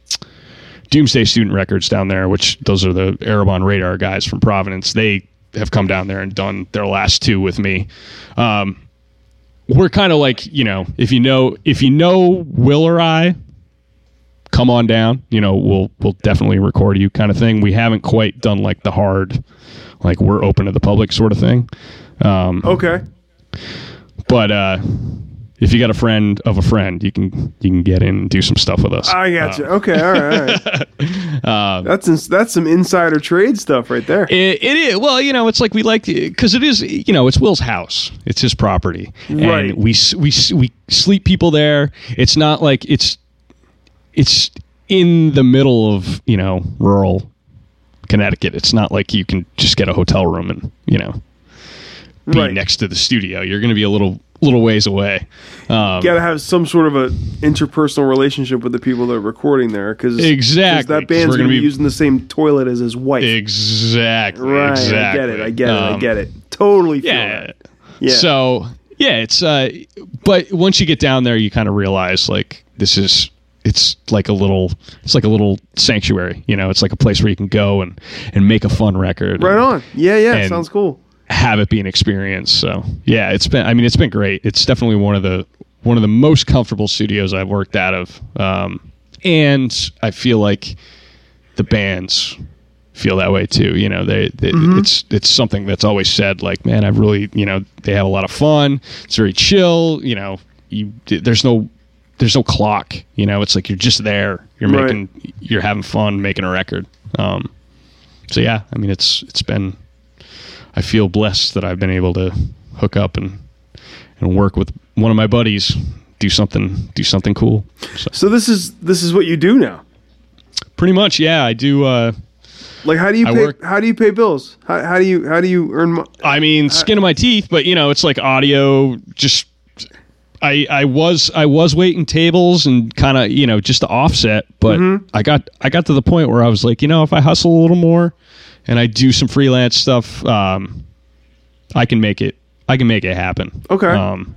[0.91, 4.93] Doomsday Student Records down there, which those are the Arab on Radar guys from Providence.
[4.93, 7.89] They have come down there and done their last two with me.
[8.37, 8.81] Um,
[9.69, 13.35] we're kind of like you know if you know if you know Will or I,
[14.53, 15.23] come on down.
[15.31, 17.61] You know we'll we'll definitely record you kind of thing.
[17.61, 19.43] We haven't quite done like the hard,
[20.03, 21.69] like we're open to the public sort of thing.
[22.21, 23.03] Um, okay.
[24.29, 24.79] But uh,
[25.65, 28.31] if you got a friend of a friend, you can you can get in and
[28.31, 29.09] do some stuff with us.
[29.09, 29.65] I got you.
[29.65, 30.33] okay, all right.
[30.39, 31.45] All right.
[31.45, 34.25] uh, that's ins- that's some insider trade stuff right there.
[34.25, 34.99] It, it is.
[34.99, 36.83] Well, you know, it's like we like because it is.
[36.83, 38.13] You know, it's Will's house.
[38.27, 39.71] It's his property, right.
[39.71, 41.93] and we we we sleep people there.
[42.11, 43.17] It's not like it's
[44.13, 44.51] it's
[44.91, 47.31] in the middle of you know rural
[48.09, 48.55] Connecticut.
[48.55, 51.23] It's not like you can just get a hotel room and you know
[52.31, 52.53] be right.
[52.53, 53.41] next to the studio.
[53.41, 55.27] You're going to be a little little ways away.
[55.69, 57.09] Um, Got to have some sort of a
[57.41, 61.53] interpersonal relationship with the people that are recording there, because exactly that band's going to
[61.53, 63.25] be using the same toilet as his wife.
[63.25, 64.49] Exactly.
[64.49, 64.71] Right.
[64.71, 65.21] Exactly.
[65.21, 65.41] I get it.
[65.41, 65.73] I get it.
[65.73, 66.31] Um, I get it.
[66.51, 66.99] Totally.
[67.01, 67.47] yeah.
[67.47, 67.57] That.
[68.01, 68.15] Yeah.
[68.15, 68.67] So
[68.99, 69.71] yeah, it's uh,
[70.25, 73.31] but once you get down there, you kind of realize like this is
[73.65, 77.23] it's like a little it's like a little sanctuary you know it's like a place
[77.23, 77.99] where you can go and
[78.35, 81.81] and make a fun record right and, on yeah yeah sounds cool have it be
[81.81, 85.23] an experience so yeah it's been i mean it's been great it's definitely one of
[85.23, 85.47] the
[85.83, 88.93] one of the most comfortable studios i've worked out of um,
[89.25, 90.77] and i feel like
[91.57, 92.37] the bands
[92.93, 94.79] feel that way too you know they, they mm-hmm.
[94.79, 98.09] it's it's something that's always said like man i've really you know they have a
[98.09, 101.69] lot of fun it's very chill you know you there's no
[102.19, 102.95] there's no clock.
[103.17, 104.47] You know, it's like you're just there.
[104.59, 104.85] You're right.
[104.85, 106.87] making, you're having fun making a record.
[107.19, 107.53] Um,
[108.31, 109.77] so yeah, I mean, it's it's been.
[110.77, 112.35] I feel blessed that I've been able to
[112.77, 113.39] hook up and
[114.21, 115.77] and work with one of my buddies,
[116.19, 117.65] do something do something cool.
[117.97, 119.83] So, so this is this is what you do now.
[120.77, 121.45] Pretty much, yeah.
[121.45, 121.85] I do.
[121.85, 122.13] Uh,
[122.85, 124.57] like how do you pay, how do you pay bills?
[124.67, 125.93] How, how do you how do you earn?
[125.93, 129.47] Mo- I mean, skin of my teeth, but you know, it's like audio just
[130.43, 134.45] I, I was I was waiting tables and kind of you know just to offset,
[134.61, 135.07] but mm-hmm.
[135.15, 137.21] I got I got to the point where I was like, you know, if I
[137.21, 138.15] hustle a little more
[138.67, 140.85] and I do some freelance stuff, um,
[141.75, 142.37] I can make it
[142.69, 143.63] I can make it happen.
[143.71, 143.89] Okay.
[143.89, 144.37] Um,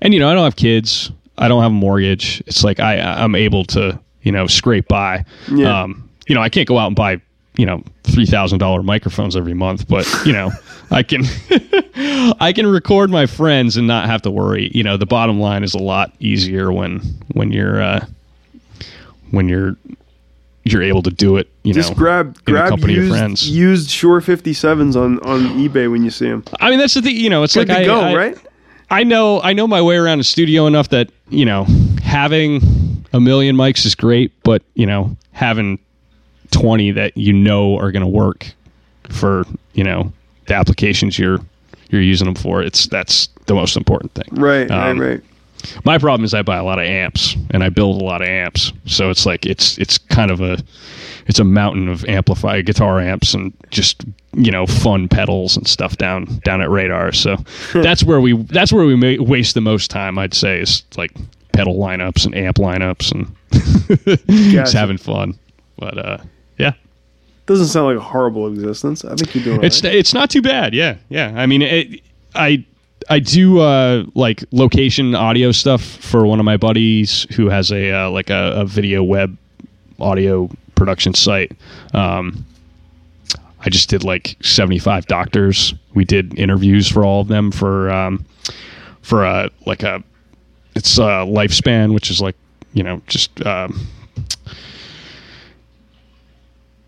[0.00, 1.10] and you know, I don't have kids.
[1.38, 2.42] I don't have a mortgage.
[2.46, 5.24] It's like I I'm able to you know scrape by.
[5.50, 5.82] Yeah.
[5.82, 7.20] Um, you know, I can't go out and buy
[7.56, 10.50] you know three thousand dollar microphones every month, but you know
[10.90, 11.24] I can
[12.40, 14.70] I can record my friends and not have to worry.
[14.74, 17.00] You know, the bottom line is a lot easier when
[17.32, 18.06] when you're uh,
[19.30, 19.76] when you're
[20.64, 21.49] you're able to do it.
[21.62, 26.26] You just know, grab grab used, used Shure 57s on on eBay when you see
[26.28, 26.44] them.
[26.58, 27.16] I mean, that's the thing.
[27.16, 28.38] You know, it's Good like I, go I, right.
[28.90, 31.66] I know I know my way around a studio enough that you know
[32.02, 35.78] having a million mics is great, but you know having
[36.50, 38.52] 20 that you know are going to work
[39.08, 40.12] for you know
[40.46, 41.38] the applications you're
[41.90, 45.98] you're using them for it's that's the most important thing right um, right right my
[45.98, 48.72] problem is i buy a lot of amps and i build a lot of amps
[48.86, 50.58] so it's like it's it's kind of a
[51.26, 55.96] it's a mountain of amplified guitar amps and just you know fun pedals and stuff
[55.96, 57.36] down down at radar so
[57.74, 61.12] that's where we that's where we waste the most time i'd say is like
[61.52, 63.26] pedal lineups and amp lineups and
[64.26, 64.52] gotcha.
[64.52, 65.36] just having fun
[65.76, 66.18] but uh
[66.60, 66.74] yeah.
[67.46, 69.04] Doesn't sound like a horrible existence.
[69.04, 69.64] I think you're doing.
[69.64, 69.94] It's right.
[69.94, 70.74] it's not too bad.
[70.74, 71.32] Yeah, yeah.
[71.34, 72.00] I mean, it,
[72.34, 72.64] I
[73.08, 77.90] I do uh, like location audio stuff for one of my buddies who has a
[77.90, 79.36] uh, like a, a, video web
[79.98, 80.48] audio
[80.80, 81.52] production site.
[81.92, 82.42] Um,
[83.60, 85.74] I just did like 75 doctors.
[85.92, 88.24] We did interviews for all of them for um,
[89.02, 90.02] for a like a
[90.74, 92.34] it's a lifespan, which is like
[92.72, 93.44] you know just.
[93.44, 93.86] Um,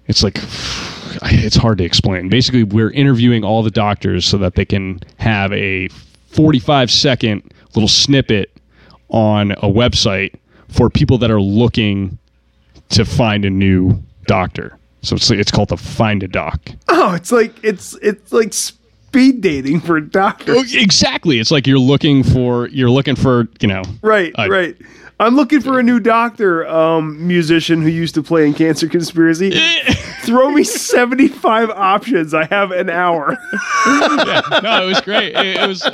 [0.06, 0.36] it's like
[1.24, 2.30] it's hard to explain.
[2.30, 5.88] Basically, we're interviewing all the doctors so that they can have a
[6.28, 8.50] 45 second little snippet
[9.10, 10.34] on a website
[10.68, 12.18] for people that are looking
[12.92, 14.78] to find a new doctor.
[15.02, 16.60] So it's it's called the Find a Doc.
[16.88, 20.56] Oh, it's like it's it's like speed dating for doctors.
[20.56, 21.38] Oh, exactly.
[21.40, 24.76] It's like you're looking for you're looking for you know right a, right.
[25.22, 29.52] I'm looking for a new doctor, um, musician who used to play in Cancer Conspiracy.
[30.22, 32.34] Throw me 75 options.
[32.34, 33.38] I have an hour.
[33.86, 35.36] yeah, no, it was great.
[35.36, 35.88] It, it, was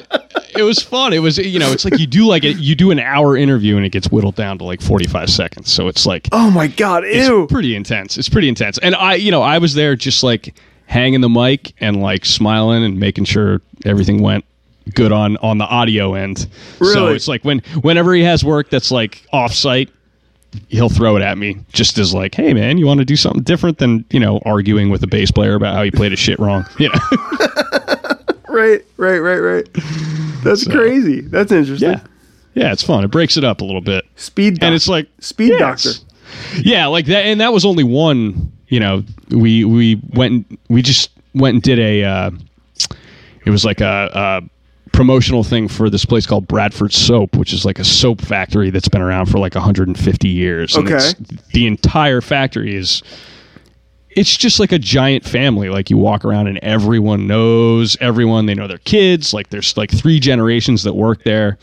[0.57, 1.13] it was fun.
[1.13, 2.57] It was you know, it's like you do like it.
[2.57, 5.71] You do an hour interview and it gets whittled down to like 45 seconds.
[5.71, 8.17] So it's like oh my god, ew, it's pretty intense.
[8.17, 8.79] It's pretty intense.
[8.79, 10.55] And I, you know, I was there just like
[10.87, 14.47] hanging the mic and like smiling and making sure everything went
[14.95, 16.49] good on on the audio end.
[16.79, 16.95] Really?
[16.95, 19.91] So it's like when whenever he has work that's like offsite,
[20.69, 23.43] he'll throw it at me just as like, hey man, you want to do something
[23.43, 26.39] different than you know arguing with a bass player about how he played his shit
[26.39, 26.65] wrong.
[26.79, 27.01] You know,
[28.49, 29.69] right, right, right, right.
[30.45, 31.21] That's so, crazy.
[31.23, 31.91] That's interesting.
[31.91, 32.01] Yeah,
[32.55, 33.05] yeah, it's fun.
[33.05, 34.05] It breaks it up a little bit.
[34.17, 35.91] Speed, doc- and it's like speed yeah, doctor.
[36.57, 38.53] Yeah, like that, and that was only one.
[38.69, 42.05] You know, we we went, we just went and did a.
[42.05, 42.31] Uh,
[43.45, 44.43] it was like a, a
[44.93, 48.89] promotional thing for this place called Bradford Soap, which is like a soap factory that's
[48.89, 50.77] been around for like 150 years.
[50.77, 50.99] Okay.
[51.53, 53.03] the entire factory is
[54.11, 55.69] it's just like a giant family.
[55.69, 58.47] Like you walk around and everyone knows everyone.
[58.47, 59.33] They know their kids.
[59.33, 61.59] Like there's like three generations that work there.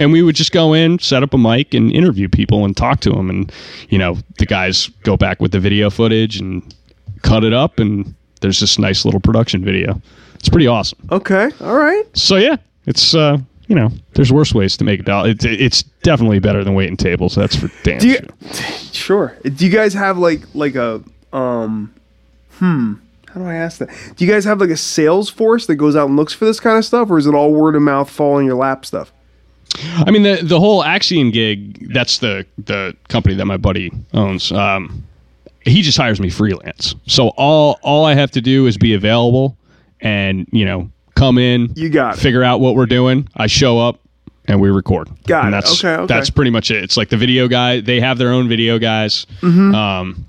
[0.00, 3.00] And we would just go in, set up a mic, and interview people and talk
[3.00, 3.30] to them.
[3.30, 3.52] And
[3.90, 6.74] you know, the guys go back with the video footage and
[7.22, 10.02] cut it up, and there's this nice little production video.
[10.44, 10.98] It's pretty awesome.
[11.10, 12.04] Okay, all right.
[12.12, 15.30] So yeah, it's uh, you know, there's worse ways to make a dollar.
[15.30, 17.34] It's, it's definitely better than waiting tables.
[17.34, 18.18] That's for damn Do you,
[18.92, 19.38] sure.
[19.42, 21.94] Do you guys have like like a um,
[22.56, 22.96] hmm?
[23.28, 23.88] How do I ask that?
[24.16, 26.60] Do you guys have like a sales force that goes out and looks for this
[26.60, 29.14] kind of stuff, or is it all word of mouth, fall in your lap stuff?
[29.94, 31.90] I mean, the the whole Axion gig.
[31.90, 34.52] That's the the company that my buddy owns.
[34.52, 35.06] Um,
[35.62, 36.94] he just hires me freelance.
[37.06, 39.56] So all all I have to do is be available
[40.04, 41.72] and you know come in.
[41.74, 42.20] You got it.
[42.20, 43.28] Figure out what we're doing.
[43.34, 43.98] I show up
[44.46, 45.08] and we record.
[45.26, 45.56] Got and it.
[45.56, 46.14] That's, okay, okay.
[46.14, 46.84] That's pretty much it.
[46.84, 47.80] It's like the video guy.
[47.80, 49.26] They have their own video guys.
[49.40, 49.74] Mm-hmm.
[49.74, 50.26] Um,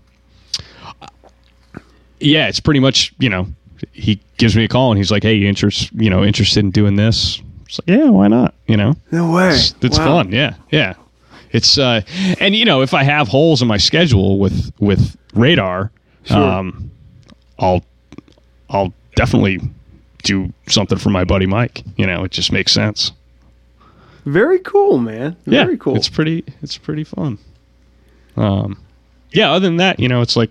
[2.19, 3.47] yeah, it's pretty much you know.
[3.91, 6.71] He gives me a call and he's like, "Hey, you interest you know interested in
[6.71, 8.95] doing this?" It's like, "Yeah, why not?" You know.
[9.11, 9.49] No way.
[9.49, 10.23] It's, it's wow.
[10.23, 10.31] fun.
[10.31, 10.95] Yeah, yeah.
[11.51, 12.01] It's uh,
[12.39, 15.91] and you know, if I have holes in my schedule with with radar,
[16.23, 16.37] sure.
[16.37, 16.89] um,
[17.59, 17.83] I'll
[18.69, 19.59] I'll definitely
[20.23, 21.83] do something for my buddy Mike.
[21.97, 23.11] You know, it just makes sense.
[24.25, 25.35] Very cool, man.
[25.45, 25.95] Very yeah, cool.
[25.95, 26.43] It's pretty.
[26.61, 27.37] It's pretty fun.
[28.35, 28.77] Um,
[29.31, 29.51] yeah.
[29.51, 30.49] Other than that, you know, it's like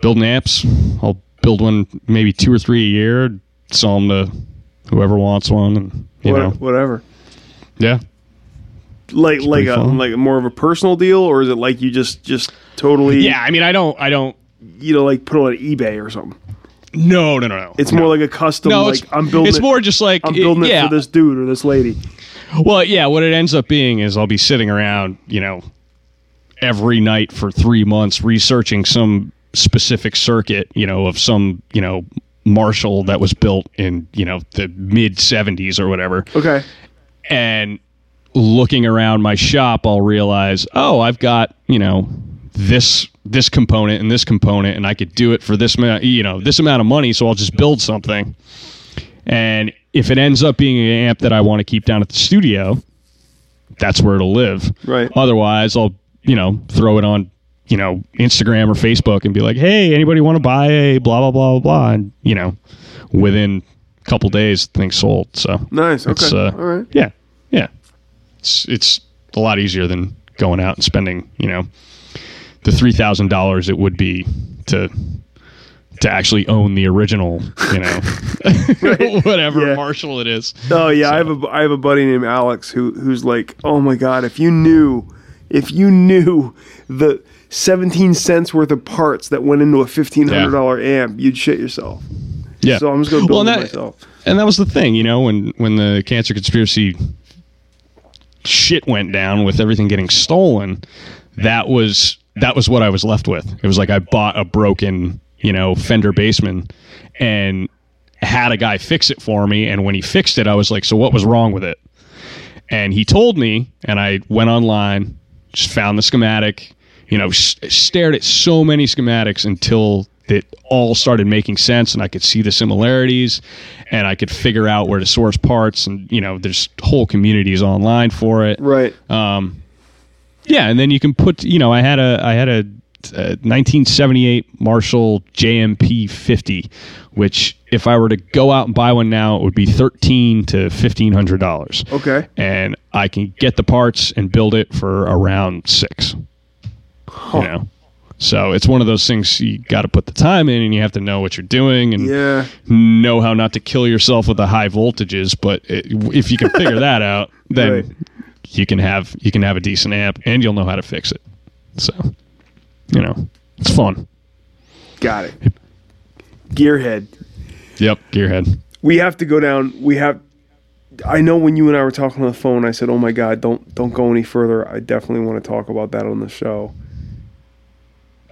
[0.00, 0.64] building amps.
[1.02, 3.38] I'll build one maybe two or three a year.
[3.72, 4.32] Sell them to
[4.90, 7.02] whoever wants one, and you what, know, whatever.
[7.78, 7.98] Yeah.
[9.12, 9.98] Like It's like a fun.
[9.98, 13.40] like more of a personal deal, or is it like you just just totally Yeah.
[13.42, 13.98] I mean, I don't.
[14.00, 14.36] I don't.
[14.78, 16.38] you know like put on eBay or something?
[16.94, 17.38] No.
[17.38, 17.46] No.
[17.46, 17.56] No.
[17.56, 17.74] No.
[17.78, 18.00] It's no.
[18.00, 18.70] more like a custom.
[18.70, 19.48] No, like it's, I'm building.
[19.48, 20.84] It's it, more just like I'm building yeah.
[20.84, 21.96] it for this dude or this lady.
[22.64, 25.62] Well, yeah, what it ends up being is I'll be sitting around, you know,
[26.60, 32.04] every night for three months researching some specific circuit, you know, of some, you know,
[32.44, 36.24] Marshall that was built in, you know, the mid 70s or whatever.
[36.34, 36.62] Okay.
[37.28, 37.78] And
[38.34, 42.08] looking around my shop, I'll realize, oh, I've got, you know,
[42.52, 46.22] this this component and this component and I could do it for this amount, you
[46.22, 48.34] know, this amount of money, so I'll just build something.
[49.26, 52.08] And if it ends up being an amp that I want to keep down at
[52.08, 52.82] the studio,
[53.78, 54.72] that's where it'll live.
[54.84, 55.10] Right.
[55.14, 57.30] Otherwise, I'll, you know, throw it on,
[57.66, 61.20] you know, Instagram or Facebook and be like, "Hey, anybody want to buy a blah
[61.20, 62.56] blah blah blah blah?" And you know,
[63.12, 63.62] within
[64.00, 65.28] a couple days, things sold.
[65.36, 66.06] So Nice.
[66.06, 66.12] Okay.
[66.24, 66.86] it's, uh, All right.
[66.92, 67.10] yeah,
[67.50, 67.68] yeah.
[68.38, 69.00] It's it's
[69.36, 71.66] a lot easier than going out and spending, you know,
[72.64, 74.26] the three thousand dollars it would be
[74.66, 74.88] to
[76.00, 77.42] to actually own the original,
[77.72, 78.00] you know,
[79.22, 79.74] whatever Yeah.
[79.74, 80.54] Marshall it is.
[80.70, 83.80] Oh yeah, I have a I have a buddy named Alex who who's like, oh
[83.80, 85.06] my god, if you knew,
[85.50, 86.54] if you knew
[86.88, 91.36] the seventeen cents worth of parts that went into a fifteen hundred dollar amp, you'd
[91.36, 92.02] shit yourself.
[92.62, 92.78] Yeah.
[92.78, 93.96] So I'm just gonna build Well, it that- myself.
[94.26, 96.94] And that was the thing, you know, when when the cancer conspiracy
[98.44, 100.82] shit went down with everything getting stolen,
[101.36, 103.46] that was that was what I was left with.
[103.62, 106.70] It was like I bought a broken, you know, Fender Bassman
[107.18, 107.68] and
[108.22, 110.84] had a guy fix it for me and when he fixed it I was like,
[110.84, 111.78] "So what was wrong with it?"
[112.70, 115.18] And he told me and I went online,
[115.52, 116.72] just found the schematic,
[117.08, 122.02] you know, s- stared at so many schematics until it all started making sense and
[122.02, 123.40] I could see the similarities
[123.90, 127.62] and I could figure out where to source parts and you know there's whole communities
[127.62, 128.94] online for it Right.
[129.10, 129.60] um
[130.50, 132.58] yeah and then you can put you know I had a I had a,
[133.14, 136.70] a 1978 Marshall JMP 50
[137.12, 140.44] which if I were to go out and buy one now it would be 13
[140.46, 142.26] to 1500 dollars Okay.
[142.36, 146.14] and I can get the parts and build it for around six.
[147.34, 147.68] You know,
[148.18, 150.80] so it's one of those things you got to put the time in, and you
[150.82, 152.46] have to know what you're doing, and Yeah.
[152.68, 155.36] know how not to kill yourself with the high voltages.
[155.40, 157.84] But it, if you can figure that out, then Right.
[158.58, 161.12] You can have you can have a decent amp, and you'll know how to fix
[161.12, 161.22] it.
[161.76, 161.92] So,
[162.88, 163.28] you know,
[163.58, 164.06] it's fun.
[165.00, 165.34] Got it.
[166.50, 167.06] Gearhead.
[167.78, 168.58] Yep, gearhead.
[168.82, 169.72] We have to go down.
[169.80, 170.20] We have
[171.06, 173.12] I know when you and I were talking on the phone, I said, "Oh my
[173.12, 174.68] God, don't don't go any further.
[174.68, 176.74] I definitely want to talk about that on the show."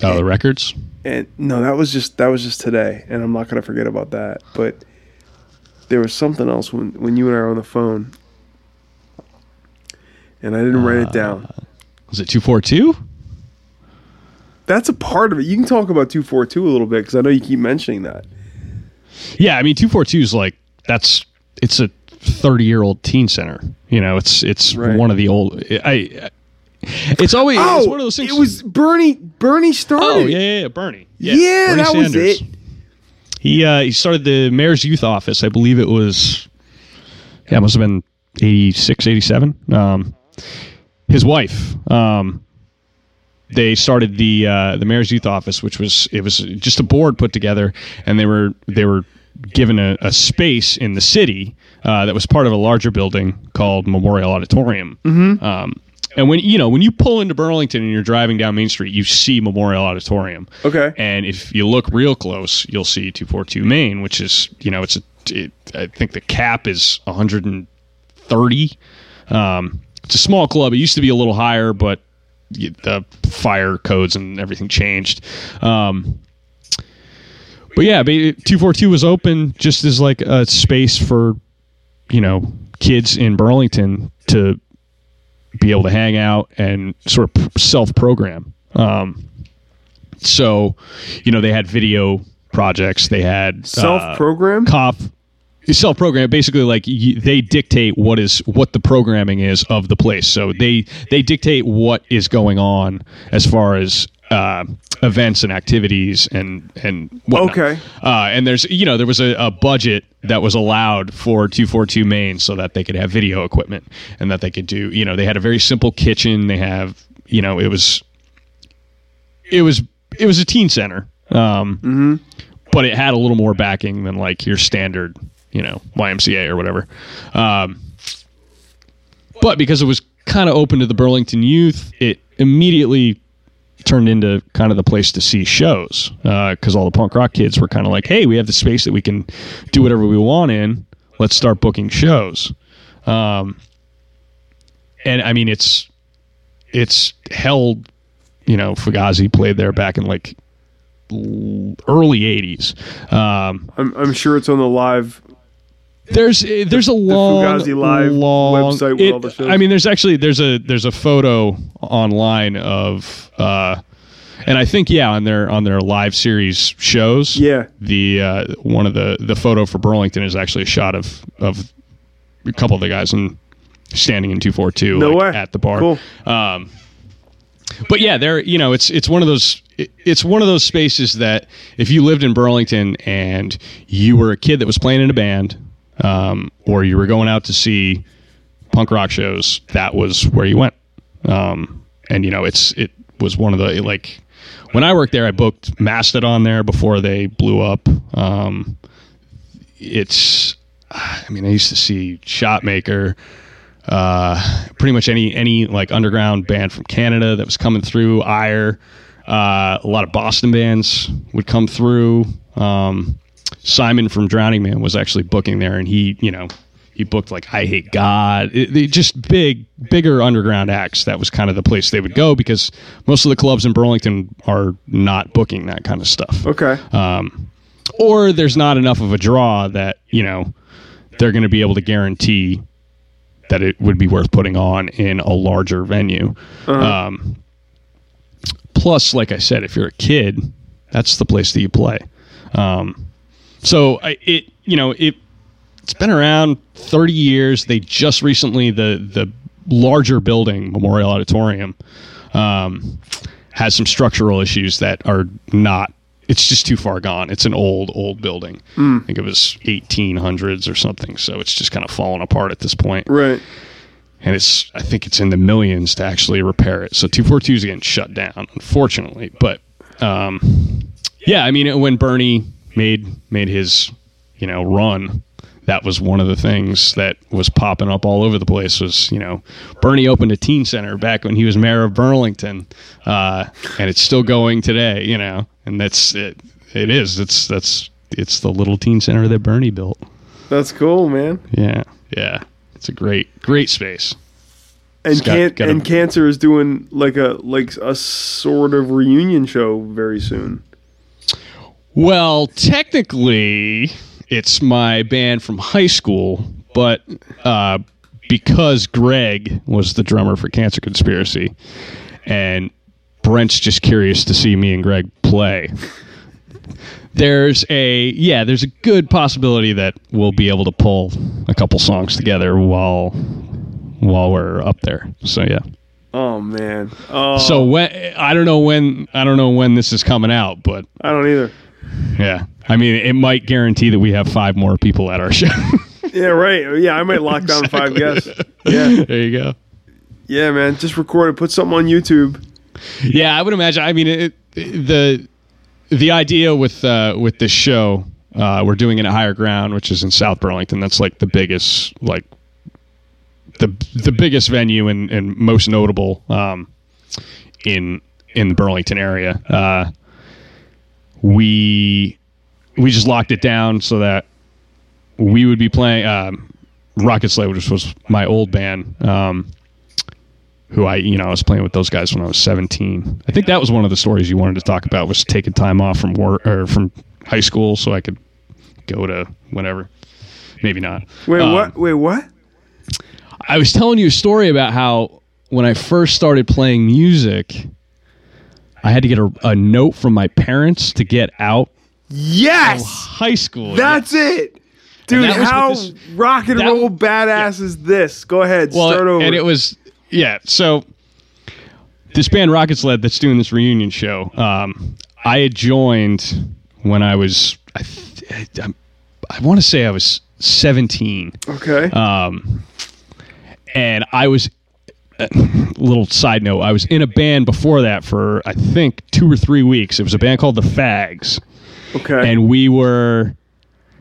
[0.03, 0.75] Oh, the records.
[1.05, 4.11] And no, that was just that was just today, and I'm not gonna forget about
[4.11, 4.43] that.
[4.55, 4.85] But
[5.89, 8.13] there was something else when when you and I were on the phone,
[10.43, 11.49] and I didn't write it down.
[12.09, 12.95] Was it two four two?
[14.67, 15.47] That's a part of it.
[15.47, 17.59] You can talk about two four two a little bit because I know you keep
[17.59, 18.27] mentioning that.
[19.39, 21.25] Yeah, I mean two four two is like that's
[21.63, 23.61] it's a thirty year old teen center.
[23.89, 24.97] You know, it's it's Right.
[24.97, 25.63] one of the old.
[25.71, 26.31] I.
[26.81, 28.31] It's always Oh, it's one of those things.
[28.31, 29.15] it was Bernie.
[29.15, 30.07] Bernie started.
[30.07, 31.09] Oh yeah, yeah, yeah Bernie.
[31.19, 32.41] Yeah, Bernie that was Sanders.
[32.43, 32.47] it.
[33.41, 35.43] He uh, he started the mayor's youth office.
[35.43, 36.47] I believe it was
[37.51, 38.05] yeah, it must have been
[38.41, 39.55] 86, 87.
[39.73, 40.15] Um,
[41.09, 41.75] his wife.
[41.91, 42.45] Um,
[43.51, 47.17] they started the uh, the mayor's youth office, which was it was just a board
[47.17, 47.73] put together,
[48.05, 49.05] and they were they were
[49.55, 53.39] given a, a space in the city uh, that was part of a larger building
[53.55, 54.99] called Memorial Auditorium.
[55.05, 55.45] Mm-hmm.
[55.45, 55.81] Um,
[56.17, 58.93] and when you know when you pull into Burlington and you're driving down Main Street,
[58.93, 60.49] you see Memorial Auditorium.
[60.65, 60.93] Okay.
[60.97, 64.97] And if you look real close, you'll see 242 Main, which is you know it's
[64.97, 68.79] a it, I think the cap is 130.
[69.29, 70.73] Um, it's a small club.
[70.73, 72.01] It used to be a little higher, but
[72.51, 75.23] the fire codes and everything changed.
[75.63, 76.19] Um,
[77.77, 81.35] but yeah, 242 was open just as like a space for
[82.11, 82.51] you know
[82.81, 84.59] kids in Burlington to
[85.61, 88.55] be able to hang out and sort of self program.
[88.77, 89.29] Um,
[90.17, 90.75] so,
[91.25, 92.21] you know, they had video
[92.53, 93.09] projects.
[93.09, 94.67] They had Self-program?
[94.67, 94.97] uh, cop
[95.75, 96.31] self program.
[96.31, 100.27] Basically, like y- they dictate what is what the programming is of the place.
[100.27, 103.03] So they they dictate what is going on
[103.33, 104.65] as far as uh,
[105.03, 107.51] events and activities and and whatnot.
[107.51, 107.81] Okay.
[108.03, 112.05] Uh, and there's you know there was a, a budget that was allowed for 242
[112.05, 113.87] Main so that they could have video equipment
[114.21, 116.47] and that they could do you know they had a very simple kitchen.
[116.47, 118.03] They have you know it was
[119.51, 119.83] it was
[120.19, 121.09] it was a teen center.
[121.31, 122.21] Um,
[122.73, 125.17] But it had a little more backing than like your standard,
[125.53, 126.87] you know, YMCA or whatever.
[127.35, 127.81] Um,
[129.41, 133.21] but because it was kind of open to the Burlington youth, it immediately
[133.85, 137.59] turned into kind of the place to see shows because all the punk rock kids
[137.59, 139.27] were kind of like, "Hey, we have the space that we can
[139.73, 140.87] do whatever we want in.
[141.19, 142.53] Let's start booking shows."
[143.07, 143.59] Um,
[145.05, 145.89] and I mean, it's
[146.73, 147.91] it's held.
[148.47, 150.37] You know, Fugazi played there back in like
[151.11, 152.75] early '80s.
[153.13, 155.23] Um, I'm, I'm sure it's on the live.
[156.11, 159.49] There's uh, there's a long Fugazi Live long, website with it- all the shows.
[159.49, 163.81] I mean, there's actually there's a there's a photo online of, uh,
[164.47, 167.37] and I think yeah on their on their live series shows.
[167.37, 167.67] Yeah.
[167.81, 171.73] the uh, one of the the photo for Burlington is actually a shot of of
[172.47, 173.39] a couple of the guys in
[173.95, 174.99] standing in two four two
[175.35, 175.79] at the bar.
[175.81, 175.99] Cool.
[176.27, 176.71] Um,
[177.89, 181.13] but yeah, there you know it's it's one of those it's one of those spaces
[181.15, 181.47] that
[181.77, 183.57] if you lived in Burlington and
[183.87, 185.57] you were a kid that was playing in a band,
[186.03, 188.05] um, or you were going out to see
[188.73, 190.75] punk rock shows, that was where you went.
[191.25, 192.91] Um, and you know it's it
[193.21, 194.21] was one of the like
[194.73, 197.89] when I worked there, I booked Mastodon there before they blew up.
[198.15, 198.77] Um,
[199.79, 200.57] it's
[200.91, 203.17] I mean I used to see Shotmaker
[203.87, 208.23] uh, pretty much any any like underground band from Canada that was coming through.
[208.23, 208.79] Ire,
[209.27, 212.25] uh, a lot of Boston bands would come through.
[212.57, 213.19] Um,
[213.61, 216.49] Simon from Drowningman was actually booking there, and he, you know,
[216.95, 221.05] he booked like I Hate God, it, it- just big, bigger underground acts.
[221.05, 222.71] That was kind of the place they would go because
[223.07, 226.77] most of the clubs in Burlington are not booking that kind of stuff Okay.
[226.93, 227.51] um,
[228.01, 230.53] or there's not enough of a draw that you know
[231.19, 232.63] they're going to be able to guarantee
[233.49, 236.35] that it would be worth putting on in a larger venue.
[236.67, 237.37] Um,
[238.75, 240.41] plus, like I said, if you're a kid,
[240.93, 241.99] that's the place that you play.
[242.55, 243.07] Um,
[243.63, 245.15] so I, it you know it
[245.83, 247.65] it's been around 30 years.
[247.65, 249.31] They just recently the the
[249.69, 251.75] larger building Memorial Auditorium
[252.35, 252.99] um,
[253.53, 255.93] has some structural issues that are not.
[256.29, 257.31] It's just too far gone.
[257.31, 258.61] It's an old old building.
[258.77, 261.17] I think it was 1800s or something.
[261.17, 263.07] So it's just kind of falling apart at this point.
[263.09, 263.41] Right.
[264.21, 266.95] And it's I think it's in the millions to actually repair it.
[266.95, 269.31] So 242 is getting shut down, unfortunately.
[269.41, 269.63] But
[270.03, 270.41] um,
[271.27, 272.45] yeah, I mean when Bernie
[272.79, 273.91] made made his
[274.37, 275.23] you know run
[275.67, 279.11] that was one of the things that was popping up all over the place was
[279.13, 279.43] you know
[279.83, 282.67] bernie opened a teen center back when he was mayor of burlington
[283.05, 283.45] uh,
[283.79, 286.39] and it's still going today you know and that's it
[286.73, 289.99] it is it's that's it's the little teen center that bernie built
[290.49, 291.39] That's cool, man.
[291.51, 291.83] yeah
[292.17, 292.43] Yeah,
[292.75, 294.15] it's a great, great space.
[295.05, 298.91] And got- can got a- and cancer is doing like a like a sort of
[298.91, 300.63] reunion show very soon.
[301.99, 303.91] Well, technically,
[304.29, 307.03] it's my band from high school, but
[307.43, 307.81] uh,
[308.29, 311.57] because Greg was the drummer for Cancer Conspiracy,
[312.25, 312.71] and
[313.23, 315.73] Brent's just curious to see me and Greg play.
[317.15, 321.11] There's a yeah, there's a good possibility that we'll be able to pull
[321.49, 325.13] a couple songs together while while we're up there.
[325.25, 325.59] So yeah.
[326.15, 326.93] Oh man.
[327.09, 330.63] Oh, So when I don't know when I don't know when this is coming out,
[330.63, 331.51] but I don't either.
[332.19, 332.47] Yeah.
[332.69, 335.49] I mean, it might guarantee that we have five more people at our show.
[336.13, 336.79] Yeah, right.
[336.79, 338.29] Yeah, I might lock down five guests.
[338.65, 339.55] Yeah, there you go.
[340.27, 340.77] yeah, man.
[340.77, 341.39] Just record it.
[341.39, 342.45] Put something on YouTube.
[343.03, 343.83] Yeah, I would imagine.
[343.83, 345.27] I mean, it, the
[345.89, 348.05] the idea with uh, with this show,
[348.35, 350.81] uh, we're doing it at Higher Ground, which is in South Burlington.
[350.81, 352.27] That's like the biggest, like
[353.59, 356.71] the the biggest venue and, and most notable um,
[357.65, 358.03] in
[358.35, 359.41] in the Burlington area.
[359.49, 359.91] Uh,
[361.23, 362.19] we
[362.77, 364.27] we just locked it down so that
[365.17, 366.53] we would be playing um,
[366.97, 368.95] Rocket Sled, which was my old band.
[369.05, 369.51] Um,
[370.71, 373.23] who I, you know, I was playing with those guys when I was 17.
[373.27, 375.55] I think that was one of the stories you wanted to talk about was taking
[375.55, 376.93] time off from work or from
[377.25, 378.19] high school so I could
[378.87, 379.89] go to whatever.
[380.63, 381.05] Maybe not.
[381.27, 381.77] Wait, Um, what?
[381.77, 382.25] Wait, what?
[383.49, 387.67] I was telling you a story about how when I first started playing music,
[388.85, 391.71] I had to get a, a note from my parents to get out
[392.11, 393.75] Yes, high school.
[393.75, 394.57] that's it,
[395.07, 395.29] dude.
[395.31, 398.25] How this- rock and that- roll badass is this?
[398.25, 399.23] Go ahead, well, start over.
[399.25, 399.77] and it was
[400.11, 400.39] yeah.
[400.45, 400.85] So
[402.15, 407.15] this band Rocket Sled that's doing this reunion show, um, I had joined when I
[407.17, 407.83] was I,
[408.31, 408.47] I,
[409.29, 411.33] I want to say I was seventeen.
[411.47, 411.91] okay.
[411.91, 412.63] Um,
[413.75, 414.49] and I was
[415.79, 416.61] little side note.
[416.61, 419.99] I was in a band before that for I think two or three weeks.
[419.99, 421.41] It was a band called the Fags,
[421.97, 422.31] okay.
[422.31, 423.35] and we were.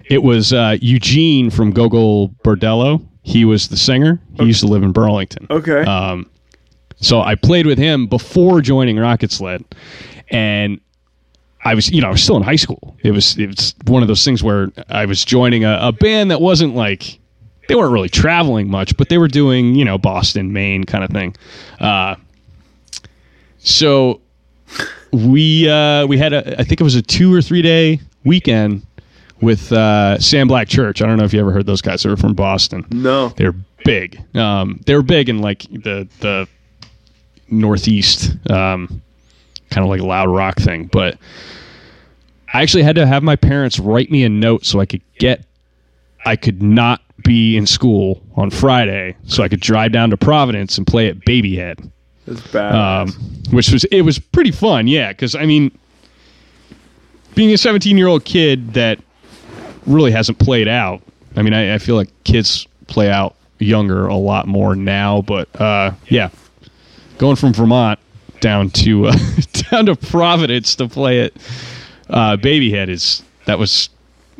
[0.06, 3.06] It was uh, Eugene from Gogol Bordello.
[3.24, 4.22] He was the singer.
[4.36, 5.48] He used to live in Burlington.
[5.50, 5.82] okay.
[5.82, 6.30] Um,
[7.00, 9.64] so I played with him before joining Rocket Sled,
[10.30, 10.80] and
[11.64, 12.96] I was, you know, I was still in high school.
[13.04, 16.32] It was, it was one of those things where I was joining a, a band
[16.32, 17.20] that wasn't like
[17.68, 21.10] they weren't really traveling much, but they were doing, you know, Boston, Maine kind of
[21.10, 21.36] thing.
[21.80, 22.16] Uh,
[23.60, 24.22] so
[25.12, 28.86] we uh, we had a, I think it was a two or three day weekend
[29.42, 31.02] with uh, Sam Black Church.
[31.02, 32.04] I don't know if you ever heard those guys.
[32.04, 32.86] They were from Boston.
[32.92, 33.30] no.
[33.30, 33.56] They're
[33.86, 34.22] big.
[34.36, 36.48] Um, they were big in like the the
[37.50, 39.02] northeast, um,
[39.70, 40.88] kind of like a loud rock thing.
[40.88, 41.18] But
[42.54, 45.46] I actually had to have my parents write me a note so I could get,
[46.26, 50.78] I could not be in school on Friday, so I could drive down to Providence
[50.78, 51.90] and play at Babyhead
[52.26, 52.74] That's bad.
[52.76, 53.12] um,
[53.52, 54.88] which was it was pretty fun.
[54.88, 55.78] Yeah, because I mean,
[57.36, 59.00] being a 17 year old kid that
[59.86, 61.02] really hasn't played out.
[61.36, 65.50] I mean, I, I feel like kids play out younger a lot more now, but
[65.60, 66.30] uh, yeah,
[67.18, 68.00] going from Vermont
[68.40, 69.16] down to uh,
[69.72, 71.34] down to Providence to play at
[72.10, 73.90] uh, Babyhead is that was.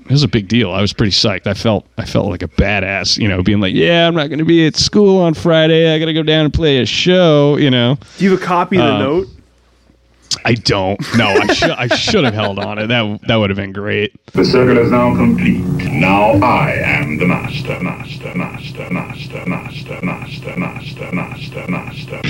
[0.08, 0.72] It was a big deal.
[0.72, 1.48] I was pretty psyched.
[1.48, 4.40] I felt I felt like a badass, you know, being like, "Yeah, I'm not going
[4.40, 5.94] to be at school on Friday.
[5.94, 7.98] I got to go down and play a show," you know.
[8.18, 9.28] Do you have a copy of the uh, note?
[10.46, 10.98] I don't.
[11.18, 11.72] No, I should.
[11.72, 12.88] I should have held on it.
[12.88, 14.14] That that would have been great.
[14.32, 15.60] The circle is now complete.
[15.92, 22.22] Now I am the master, master, master, master, master, master, master, master, master, master.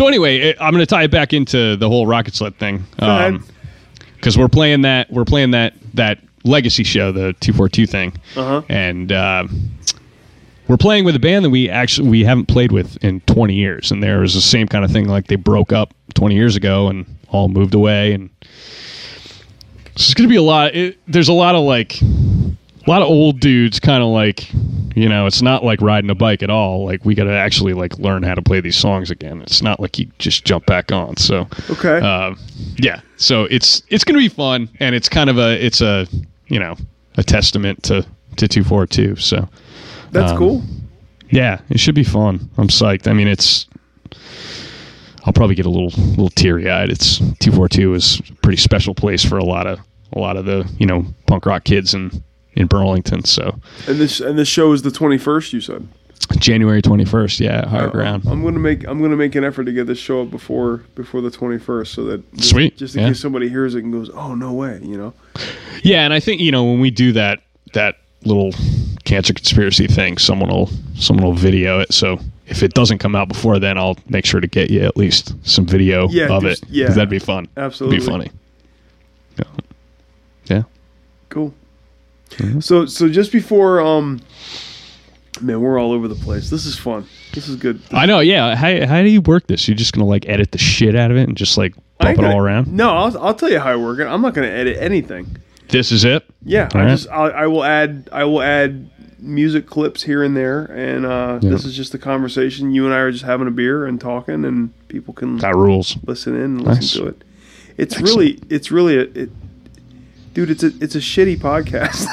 [0.00, 2.84] So anyway, I'm going to tie it back into the whole rocket sled thing.
[2.96, 8.14] because we're playing that we're playing that that legacy show, the two four two thing,
[8.34, 8.62] Uh-huh.
[8.70, 9.46] and uh,
[10.68, 13.90] we're playing with a band that we actually we haven't played with in 20 years,
[13.90, 16.88] and there was the same kind of thing like they broke up 20 years ago
[16.88, 18.52] and all moved away, and so
[19.96, 20.74] it's going to be a lot.
[20.74, 21.98] It, there's a lot of like
[22.90, 24.52] a lot of old dudes, kind of like
[24.96, 26.84] you know, it's not like riding a bike at all.
[26.84, 29.40] Like we got to actually like learn how to play these songs again.
[29.42, 31.16] It's not like you just jump back on.
[31.16, 32.00] So Okay.
[32.02, 32.34] uh,
[32.78, 36.08] yeah, so it's it's gonna be fun, and it's kind of a it's a
[36.48, 36.74] you know
[37.16, 38.04] a testament to
[38.38, 39.14] to two four two.
[39.14, 39.48] So
[40.10, 40.62] That's um, cool.
[41.30, 42.50] yeah, it should be fun.
[42.58, 43.06] I'm psyched.
[43.06, 43.66] I mean, it's
[45.24, 46.90] I'll probably get a little little teary eyed.
[46.90, 49.78] It's two four two is a pretty special place for a lot of
[50.12, 52.10] a lot of the you know punk rock kids in
[52.54, 53.24] in Burlington.
[53.24, 55.52] So And this and this show is the 21st.
[55.52, 55.88] You said.
[56.38, 58.22] January twenty first, yeah, higher uh, ground.
[58.28, 61.22] I'm gonna make I'm gonna make an effort to get this show up before before
[61.22, 63.08] the 21st, so that just, Sweet, just in yeah.
[63.08, 65.12] case somebody hears it and goes, "Oh no way," you know.
[65.82, 67.40] Yeah, and I think you know when we do that
[67.72, 68.52] that little
[69.04, 71.92] cancer conspiracy thing, someone will someone will video it.
[71.92, 74.96] So if it doesn't come out before then, I'll make sure to get you at
[74.96, 76.68] least some video Yeah, of just- it.
[76.68, 76.90] yeah.
[76.90, 77.48] that'd be fun.
[77.56, 77.96] Absolutely.
[77.96, 78.30] It'd be funny.
[79.38, 79.44] Yeah.
[80.44, 80.62] Yeah.
[81.28, 81.54] Cool.
[82.30, 82.60] Mm-hmm.
[82.60, 84.20] So so just before um,
[85.40, 86.50] man, we're all over the place.
[86.50, 87.06] This is fun.
[87.32, 87.80] This is good.
[87.92, 88.20] I know.
[88.20, 88.54] Yeah.
[88.56, 89.66] How how do you work this?
[89.68, 92.20] You're just gonna like edit the shit out of it and just like bump it
[92.22, 92.72] gonna- all around.
[92.72, 94.06] No, I'll, I'll tell you how I work it.
[94.06, 95.36] I'm not going to edit anything.
[95.68, 96.24] This is it.
[96.44, 96.90] Yeah, All I right.
[96.90, 101.38] just I, I will add I will add music clips here and there, and uh,
[101.42, 101.50] Yeah.
[101.50, 102.70] this is just a conversation.
[102.72, 105.96] You and I are just having a beer and talking, and people can That rules.
[106.04, 106.92] listen in and listen Nice.
[106.94, 107.24] to it.
[107.76, 109.30] It's really it's really a it,
[110.34, 110.50] dude.
[110.50, 112.06] It's a it's a shitty podcast.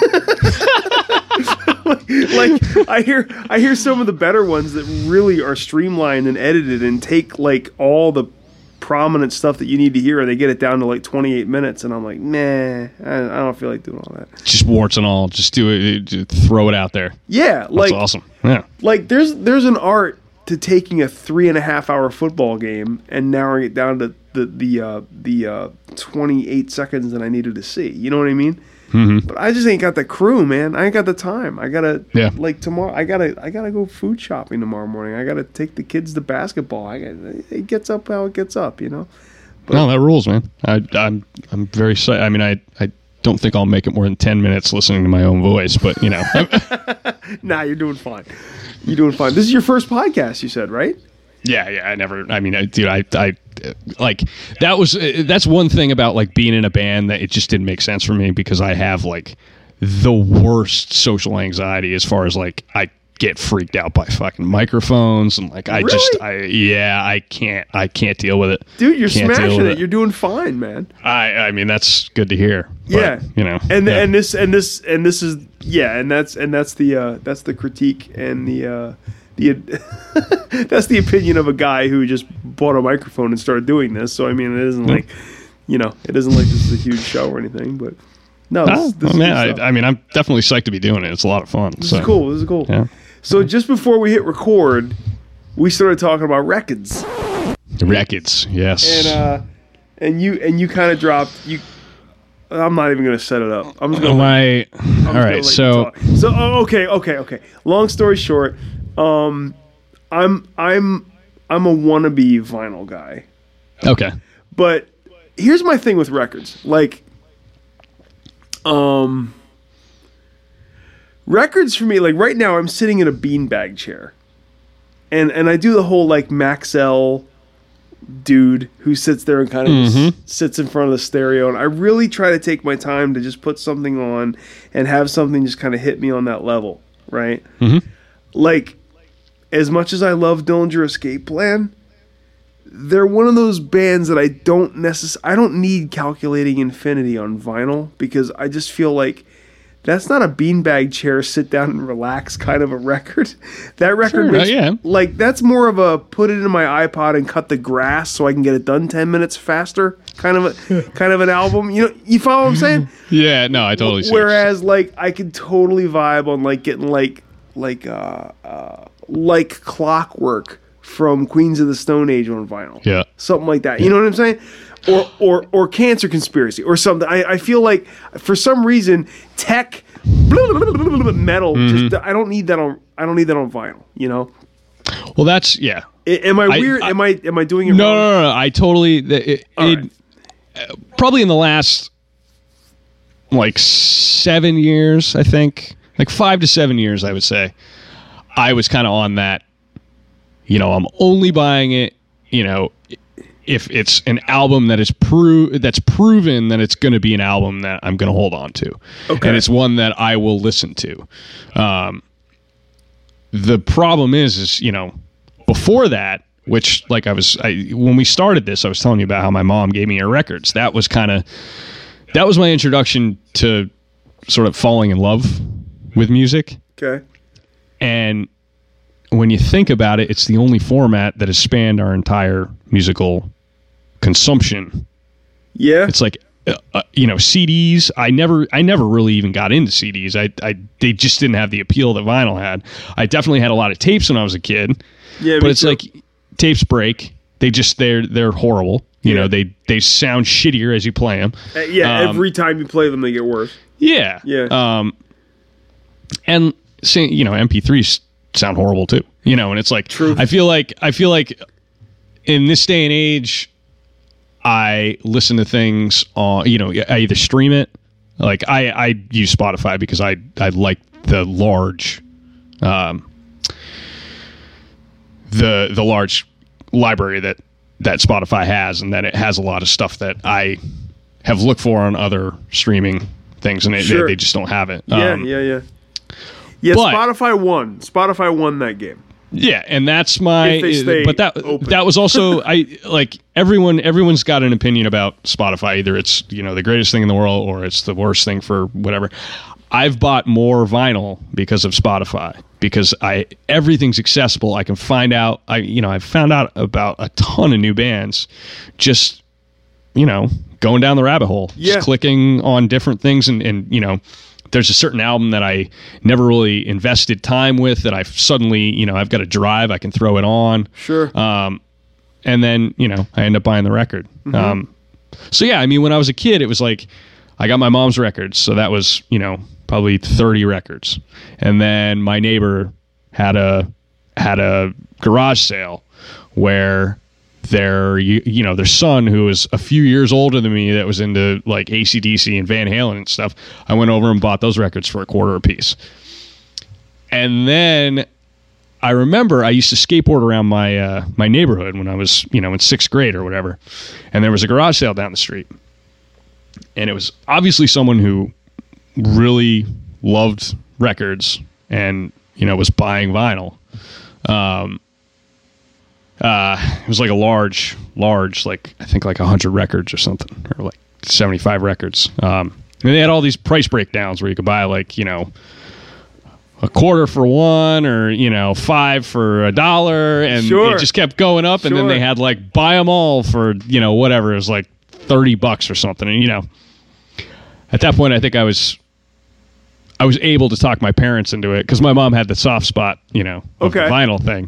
[1.86, 2.09] like,
[2.80, 6.38] like, I hear I hear some of the better ones that really are streamlined and
[6.38, 8.26] edited and take like all the
[8.80, 11.45] prominent stuff that you need to hear and they get it down to like 28
[11.47, 14.95] minutes and I'm like nah I, I don't feel like doing all that Just warts
[14.95, 15.28] and all.
[15.28, 16.05] Just do it.
[16.05, 17.13] Just throw it out there.
[17.28, 18.24] yeah That's like awesome.
[18.43, 18.63] Yeah.
[18.82, 23.02] like there's there's an art to taking a three and a half hour football game
[23.10, 27.56] and narrowing it down to the the uh, the uh, 28 seconds that I needed
[27.56, 27.89] to see.
[27.89, 28.60] You know what I mean?
[28.91, 29.28] Mm-hmm.
[29.28, 30.74] But I just ain't got the crew, man.
[30.76, 31.60] I ain't got the time.
[31.60, 32.30] I gotta Yeah.
[32.36, 32.93] like tomorrow.
[32.93, 35.16] I gotta I gotta go food shopping tomorrow morning.
[35.16, 36.88] I gotta take the kids to basketball.
[36.88, 37.10] I got
[37.52, 38.80] it gets up how it gets up.
[38.80, 39.08] You know.
[39.70, 40.50] no, that rules, man.
[40.64, 41.95] I, I'm I'm very.
[42.08, 42.89] I mean, I I
[43.28, 46.01] don't think I'll make it more than ten minutes listening to my own voice, but
[46.01, 46.23] you know,
[47.41, 48.23] Nah, you're doing fine.
[48.86, 49.34] You're doing fine.
[49.34, 50.95] This is your first podcast, you said, right?
[51.43, 51.89] yeah, yeah.
[51.89, 52.25] I never.
[52.32, 53.36] I mean, I, dude, I I
[53.99, 54.23] like
[54.59, 57.49] that was uh, that's one thing about like being in a band that it just
[57.49, 59.36] didn't make sense for me because I have like
[59.80, 62.89] the worst social anxiety as far as like I
[63.20, 67.88] get freaked out by fucking microphones and like I just I yeah I can't I
[67.88, 68.68] can't deal with it.
[68.78, 69.78] Dude, you're Can't smashing with it.
[69.78, 70.88] You're doing fine, man.
[71.03, 72.70] I I mean that's good to hear.
[72.86, 74.03] but, yeah you know, and yeah.
[74.03, 77.41] and this and this and this is yeah and that's and that's the uh that's
[77.43, 78.93] the critique and the uh
[79.38, 79.53] the
[80.70, 84.11] that's the opinion of a guy who just bought a microphone and started doing this
[84.11, 85.07] so i mean it isn't like
[85.68, 87.93] you know it isn't like this is a huge show or anything but
[88.49, 89.59] no this, Oh, this is man.
[89.59, 91.11] I, I mean, I'm definitely psyched to be doing it.
[91.11, 91.74] It's a lot of fun.
[91.78, 91.97] this so.
[91.97, 92.88] is cool this is cool Yeah.
[93.22, 94.95] So just before we hit record
[95.55, 97.03] we started talking about records.
[97.82, 99.05] Records, yes.
[99.05, 99.41] and uh
[99.97, 101.59] and you and you kind of dropped you
[102.51, 103.76] i'm not even gonna set it up.
[103.82, 107.41] I'm just gonna Am let- All right, so so oh, okay, okay, okay.
[107.65, 108.55] Long story short,
[108.97, 109.53] um,
[110.11, 111.11] I'm I'm
[111.49, 113.26] I'm a wannabe vinyl guy,
[113.86, 114.11] okay,
[114.55, 114.88] but
[115.38, 116.63] here's my thing with records.
[116.65, 117.03] Like,
[118.65, 119.34] um,
[121.28, 124.13] records for me, like right now, I'm sitting in a beanbag chair,
[125.11, 127.25] and and I do the whole like Maxell
[128.23, 130.19] dude who sits there and kind of just mm-hmm.
[130.25, 131.49] sits in front of the stereo.
[131.49, 134.36] And I really try to take my time to just put something on
[134.73, 137.43] and have something just kind of hit me on that level, right?
[137.59, 137.86] Mm-hmm.
[138.34, 138.78] Like
[139.51, 141.73] as much as I love Dillinger Escape Plan,
[142.65, 147.39] they're one of those bands that I don't necess- I don't need Calculating Infinity on
[147.39, 149.25] vinyl because I just feel like
[149.88, 153.34] that's not a beanbag chair, sit down and relax kind of a record.
[153.78, 154.72] That record Sure, makes, yeah.
[154.84, 158.28] like that's more of a put it in my iPod and cut the grass so
[158.28, 161.70] I can get it done ten minutes faster kind of a kind of an album.
[161.70, 162.90] You know, you follow what I'm saying?
[163.10, 164.12] yeah, no, I totally see.
[164.12, 167.24] Whereas like I could totally vibe on like getting like
[167.56, 172.84] like uh, uh like clockwork from Queens of the Stone Age on vinyl.
[172.86, 173.04] Yeah.
[173.18, 173.80] Something like that.
[173.80, 174.40] You know what I'm saying?
[174.88, 177.07] Or or or cancer conspiracy or something.
[177.09, 181.88] I, I feel like for some reason tech metal Mm-hmm.
[181.89, 184.32] just I don't need that on I don't need that on vinyl, you know?
[185.17, 185.84] Well, that's yeah.
[186.07, 186.82] I- am I I- weird?
[186.82, 187.95] I- am I am I doing it No, wrong?
[187.95, 188.36] no, no, no.
[188.38, 188.97] I totally.
[188.97, 189.91] It, it, right.
[190.55, 191.91] uh, probably in the last
[193.32, 197.53] like seven years, I think, like five to seven years, I would say.
[198.38, 199.43] I was kind of on that.
[200.45, 201.93] You know, I'm only buying it.
[202.30, 202.71] You know,
[203.48, 207.22] if it's an album that is pro- that's proven that it's going to be an
[207.22, 208.72] album that I'm going to hold on to,
[209.10, 209.28] Okay.
[209.28, 211.08] and it's one that I will listen to.
[211.56, 212.04] Um,
[213.32, 214.93] the problem is, is you know,
[215.45, 219.06] before that, which like I was, I when we started this, I was telling you
[219.06, 220.54] about how my mom gave me her records.
[220.54, 221.24] That was kind of
[222.14, 223.70] that was my introduction to
[224.28, 225.26] sort of falling in love
[225.95, 226.58] with music.
[226.82, 227.04] Okay.
[227.80, 228.28] And
[229.10, 233.30] when you think about it, it's the only format that has spanned our entire musical
[234.02, 234.86] consumption.
[235.54, 235.86] Yeah.
[235.88, 237.91] It's like uh, uh, you know CDs.
[237.98, 240.16] I never, I never really even got into CDs.
[240.16, 242.64] I, I, they just didn't have the appeal that vinyl had.
[242.95, 244.84] I definitely had a lot of tapes when I was a kid,
[245.20, 245.39] Yeah.
[245.41, 245.68] but it's too.
[245.68, 245.82] like
[246.38, 247.14] tapes break.
[247.39, 248.84] They just they're they're horrible.
[249.02, 249.22] You Yeah.
[249.22, 251.34] know they they sound shittier as you play them.
[251.56, 252.00] Uh, yeah.
[252.02, 253.54] um, every time you play them, they get worse.
[253.80, 254.20] Yeah.
[254.24, 254.48] Yeah.
[254.52, 254.95] Um,
[256.26, 256.54] and
[256.95, 258.00] you know, MP3s
[258.34, 259.04] sound horrible too.
[259.24, 260.20] You know, and it's like Truth.
[260.20, 261.39] I feel like I feel like
[262.26, 263.52] in this day and age,
[264.44, 266.48] I listen to things on.
[266.48, 267.70] You know, I either stream it.
[268.20, 272.02] Like I I use Spotify because I I like the large,
[272.62, 273.10] um,
[275.32, 276.28] the the large
[276.72, 277.38] library that
[277.80, 280.58] that Spotify has, and that it has a lot of stuff that I
[281.24, 283.08] have looked for on other streaming
[283.42, 284.08] things, and they, Sure.
[284.08, 284.84] they, they just don't have it.
[284.88, 285.12] Yeah.
[285.12, 285.42] Um, yeah.
[285.42, 285.62] Yeah.
[286.62, 286.74] Yeah.
[286.76, 287.78] but- Spotify won.
[287.82, 289.04] Spotify won that game.
[289.32, 290.57] Yeah, and that's my.
[290.59, 291.69] Uh, stay but that open.
[291.69, 293.80] that was also I like everyone.
[293.82, 295.78] Everyone's got an opinion about Spotify.
[295.80, 298.39] Either it's you know the greatest thing in the world, or it's the worst thing
[298.41, 299.09] for whatever.
[299.71, 304.55] I've bought more vinyl because of Spotify because I everything's accessible.
[304.55, 305.41] I can find out.
[305.49, 308.30] I you know I've found out about a ton of new bands,
[308.78, 309.23] just
[309.93, 310.30] you know
[310.61, 311.75] going down the rabbit hole, Yeah.
[311.75, 313.99] just clicking on different things, and and you know
[314.52, 315.70] there's a certain album that I
[316.04, 319.78] never really invested time with that I've suddenly, you know, I've got a drive, I
[319.78, 320.68] can throw it on.
[320.76, 321.16] Sure.
[321.18, 321.62] Um,
[322.24, 324.08] and then, you know, I end up buying the record.
[324.34, 324.74] Um,
[325.32, 326.88] so yeah, I mean, when I was a kid, it was like,
[327.39, 328.38] I got my mom's records.
[328.38, 329.38] So that was, you know,
[329.68, 331.00] probably 30 records.
[331.39, 332.72] And then my neighbor
[333.14, 333.72] had a,
[334.18, 335.84] had a garage sale
[336.34, 337.00] where
[337.50, 340.86] their you, you know their son who was a few years older than me that
[340.86, 343.36] was into like ACDC and Van Halen and stuff
[343.68, 345.76] I went over and bought those records for a quarter a piece
[347.12, 348.06] and then
[348.82, 352.41] I remember I used to skateboard around my uh, my neighborhood when I was you
[352.41, 353.58] know in sixth grade or whatever
[354.14, 355.48] and there was a garage sale down the street.
[356.76, 358.32] And it was obviously someone who
[358.95, 359.66] really
[360.02, 361.39] loved records
[361.70, 363.58] and you know was buying vinyl.
[364.30, 364.80] Um,
[366.22, 370.45] uh, it was like a large, large, like I think like hundred records or something,
[370.57, 372.09] or like seventy five records.
[372.24, 372.53] Um,
[372.84, 375.32] and they had all these price breakdowns where you could buy like you know
[376.61, 380.76] a quarter for one, or you know five for a dollar, and Sure.
[380.76, 381.65] it just kept going up.
[381.65, 384.32] And then they had like buy them all for you know whatever.
[384.32, 386.41] It was like thirty bucks or something, and you know
[387.72, 388.78] at that point I think I was.
[389.99, 392.68] I was able to talk my parents into it because my mom had the soft
[392.68, 393.89] spot, you know, of the Okay.
[393.91, 394.47] vinyl thing.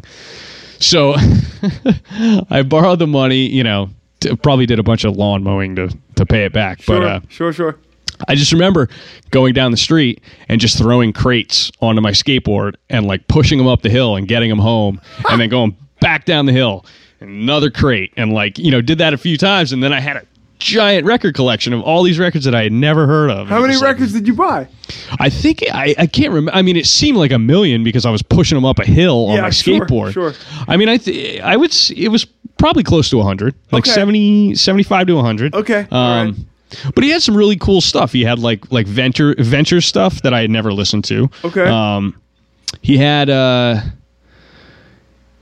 [0.80, 1.14] So
[2.50, 5.88] I borrowed the money, you know, t- probably did a bunch of lawn mowing to,
[6.16, 6.82] to pay it back.
[6.82, 7.00] Sure.
[7.00, 7.52] But uh, sure.
[7.52, 7.78] Sure.
[8.28, 8.88] I just remember
[9.30, 13.66] going down the street and just throwing crates onto my skateboard and like pushing them
[13.66, 15.00] up the hill and getting them home
[15.30, 16.84] and then going back down the hill,
[17.20, 18.12] another crate.
[18.16, 19.72] And like, you know, did that a few times.
[19.72, 20.26] And then I had a
[20.60, 23.48] giant record collection of all these records that I had never heard of.
[23.48, 24.68] How many like- records did you buy?
[25.18, 26.52] I think I, I can't remember.
[26.54, 29.26] I mean, it seemed like a million because I was pushing them up a hill
[29.28, 30.12] on my sure, skateboard.
[30.12, 30.32] sure.
[30.68, 31.70] I mean, I th- I would.
[31.70, 32.24] s- It was
[32.58, 33.90] probably close to 100, like Okay.
[33.92, 35.54] 70, 75 to 100.
[35.54, 36.46] Okay, Um,
[36.94, 38.12] but he had some really cool stuff.
[38.12, 41.30] He had like like venture venture stuff that I had never listened to.
[41.44, 41.64] Okay.
[41.66, 42.14] Um,
[42.82, 43.80] he had uh,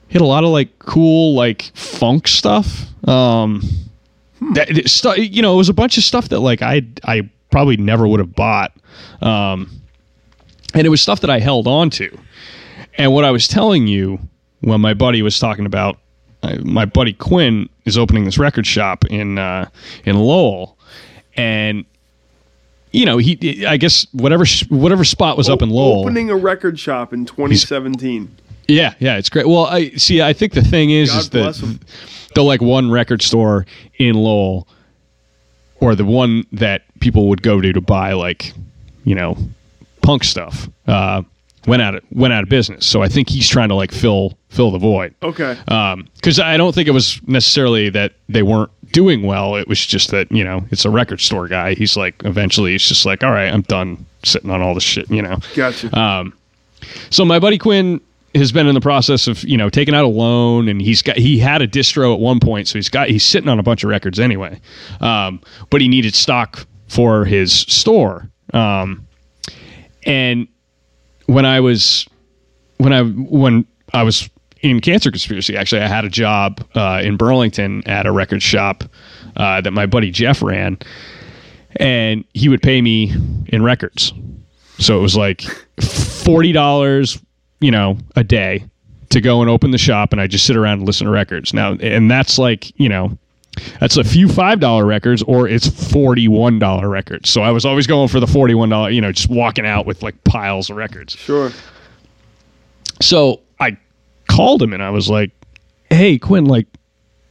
[0.08, 2.86] he had a lot of like cool like funk stuff.
[3.08, 3.62] Um,
[4.38, 4.52] Hmm.
[4.54, 7.28] that it, stu- you know, it was a bunch of stuff that like I I
[7.50, 8.72] probably never would have bought.
[9.20, 9.70] Um,
[10.74, 12.16] and it was stuff that I held on to.
[12.96, 14.18] And what I was telling you
[14.60, 15.98] when my buddy was talking about
[16.42, 19.68] uh, my buddy Quinn is opening this record shop in uh,
[20.04, 20.78] in Lowell,
[21.36, 21.84] and
[22.92, 26.02] you know he I guess whatever whatever spot was up in Lowell.
[26.02, 28.36] Opening a record shop in 2017.
[28.68, 29.48] Yeah, yeah, it's great.
[29.48, 30.20] Well, I see.
[30.20, 31.78] I think the thing is, God is bless that.
[32.38, 33.66] The like one record store
[33.98, 34.68] in Lowell,
[35.80, 38.52] or the one that people would go to to buy like,
[39.02, 39.36] you know,
[40.02, 40.68] punk stuff.
[40.86, 41.22] Uh,
[41.66, 42.86] went out of, went out of business.
[42.86, 45.16] So I think he's trying to like fill fill the void.
[45.20, 45.58] Okay.
[45.66, 49.56] Um because I don't think it was necessarily that they weren't doing well.
[49.56, 51.74] It was just that you know it's a record store guy.
[51.74, 55.10] He's like eventually he's just like, all right, I'm done sitting on all this shit.
[55.10, 55.38] You know.
[55.56, 55.98] Gotcha.
[55.98, 56.32] Um,
[57.10, 58.00] so my buddy Quinn
[58.34, 61.16] has been in the process of you know taking out a loan, and he's got
[61.16, 63.84] he had a distro at one point, so he's got he's sitting on a bunch
[63.84, 64.60] of records anyway,
[65.00, 69.06] um, but he needed stock for his store, um,
[70.04, 70.48] and
[71.26, 72.08] when I was
[72.78, 74.28] when I when I was
[74.60, 78.84] in Cancer Conspiracy, actually, I had a job uh, in Burlington at a record shop
[79.36, 80.78] uh, that my buddy Jeff ran,
[81.76, 83.12] and he would pay me
[83.46, 84.12] in records.
[84.78, 85.42] So it was like
[85.80, 87.18] forty dollars,
[87.60, 88.64] you know, a day
[89.10, 91.54] to go and open the shop, and I just sit around and listen to records.
[91.54, 93.16] Now, and that's like you know,
[93.80, 97.30] that's a few five dollar records, or it's forty one dollar records.
[97.30, 99.86] So I was always going for the forty one dollar, you know, just walking out
[99.86, 101.14] with like piles of records.
[101.16, 101.50] Sure.
[103.00, 103.76] So I
[104.28, 105.30] called him and I was like,
[105.90, 106.66] "Hey, Quinn, like,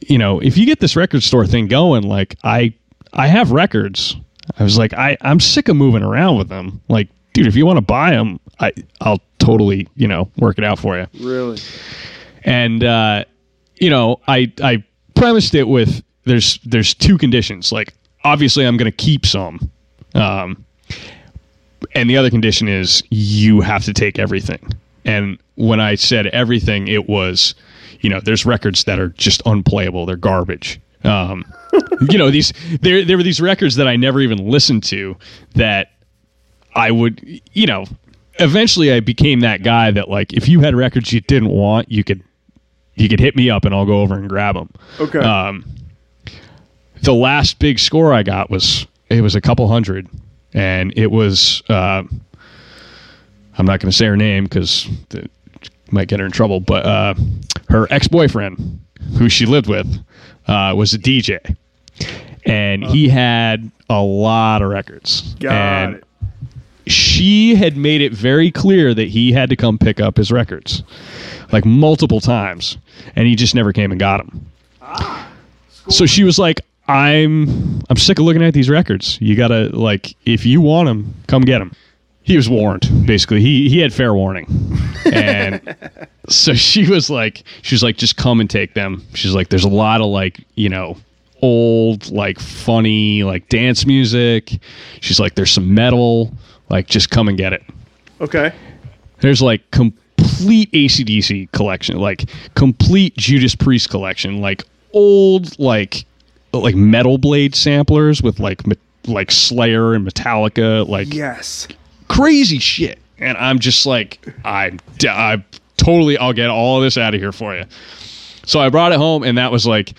[0.00, 2.74] you know, if you get this record store thing going, like, I
[3.12, 4.16] I have records.
[4.58, 6.80] I was like, I I'm sick of moving around with them.
[6.88, 10.64] Like, dude, if you want to buy them, I I'll totally, you know, work it
[10.64, 11.06] out for you.
[11.20, 11.58] Really.
[12.44, 13.24] And uh,
[13.76, 14.84] you know, I I
[15.14, 17.72] premised it with there's there's two conditions.
[17.72, 17.94] Like,
[18.24, 19.70] obviously, I'm going to keep some.
[20.14, 20.64] Um,
[21.94, 24.60] and the other condition is you have to take everything.
[25.04, 27.54] And when I said everything, it was,
[28.00, 30.04] you know, there's records that are just unplayable.
[30.04, 30.80] They're garbage.
[31.04, 31.44] Um,
[32.10, 35.16] you know, these there there were these records that I never even listened to
[35.54, 35.92] that
[36.74, 37.86] I would, you know,
[38.38, 42.04] eventually I became that guy that like if you had records you didn't want, you
[42.04, 42.22] could
[42.94, 44.70] you could hit me up and I'll go over and grab them.
[45.00, 45.20] Okay.
[45.20, 45.64] Um,
[47.02, 50.08] the last big score I got was it was a couple hundred,
[50.52, 52.02] and it was uh,
[53.56, 54.88] I'm not going to say her name because
[55.90, 57.14] might get her in trouble, but uh,
[57.68, 58.80] her ex boyfriend,
[59.16, 59.86] who she lived with,
[60.46, 61.56] uh, was a DJ,
[62.44, 65.34] and he had a lot of records.
[65.34, 66.04] Got and it.
[66.88, 70.82] She had made it very clear that he had to come pick up his records,
[71.52, 72.78] like multiple times,
[73.14, 74.46] and he just never came and got them.
[74.82, 75.30] Ah,
[75.88, 79.18] so she was like, "I'm I'm sick of looking at these records.
[79.20, 81.72] You gotta like, if you want them, come get them."
[82.22, 83.06] He was warned.
[83.06, 84.46] Basically, he he had fair warning,
[85.06, 85.76] and
[86.28, 89.64] so she was like, she was like, "Just come and take them." She's like, "There's
[89.64, 90.96] a lot of like, you know."
[91.40, 94.58] old like funny like dance music
[95.00, 96.32] she's like there's some metal
[96.68, 97.62] like just come and get it
[98.20, 98.52] Okay.
[99.20, 106.04] there's like complete ACDC collection, like complete Judas Priest collection, like old like
[106.52, 108.62] like metal blade samplers with like
[109.06, 111.68] like Slayer and Metallica, like Yes.
[112.08, 112.98] crazy shit.
[113.20, 115.42] And I'm just like, I'm, d- I
[115.76, 117.64] totally, I'll get all this out of here for you.
[118.44, 119.92] So I brought it home, and that was like,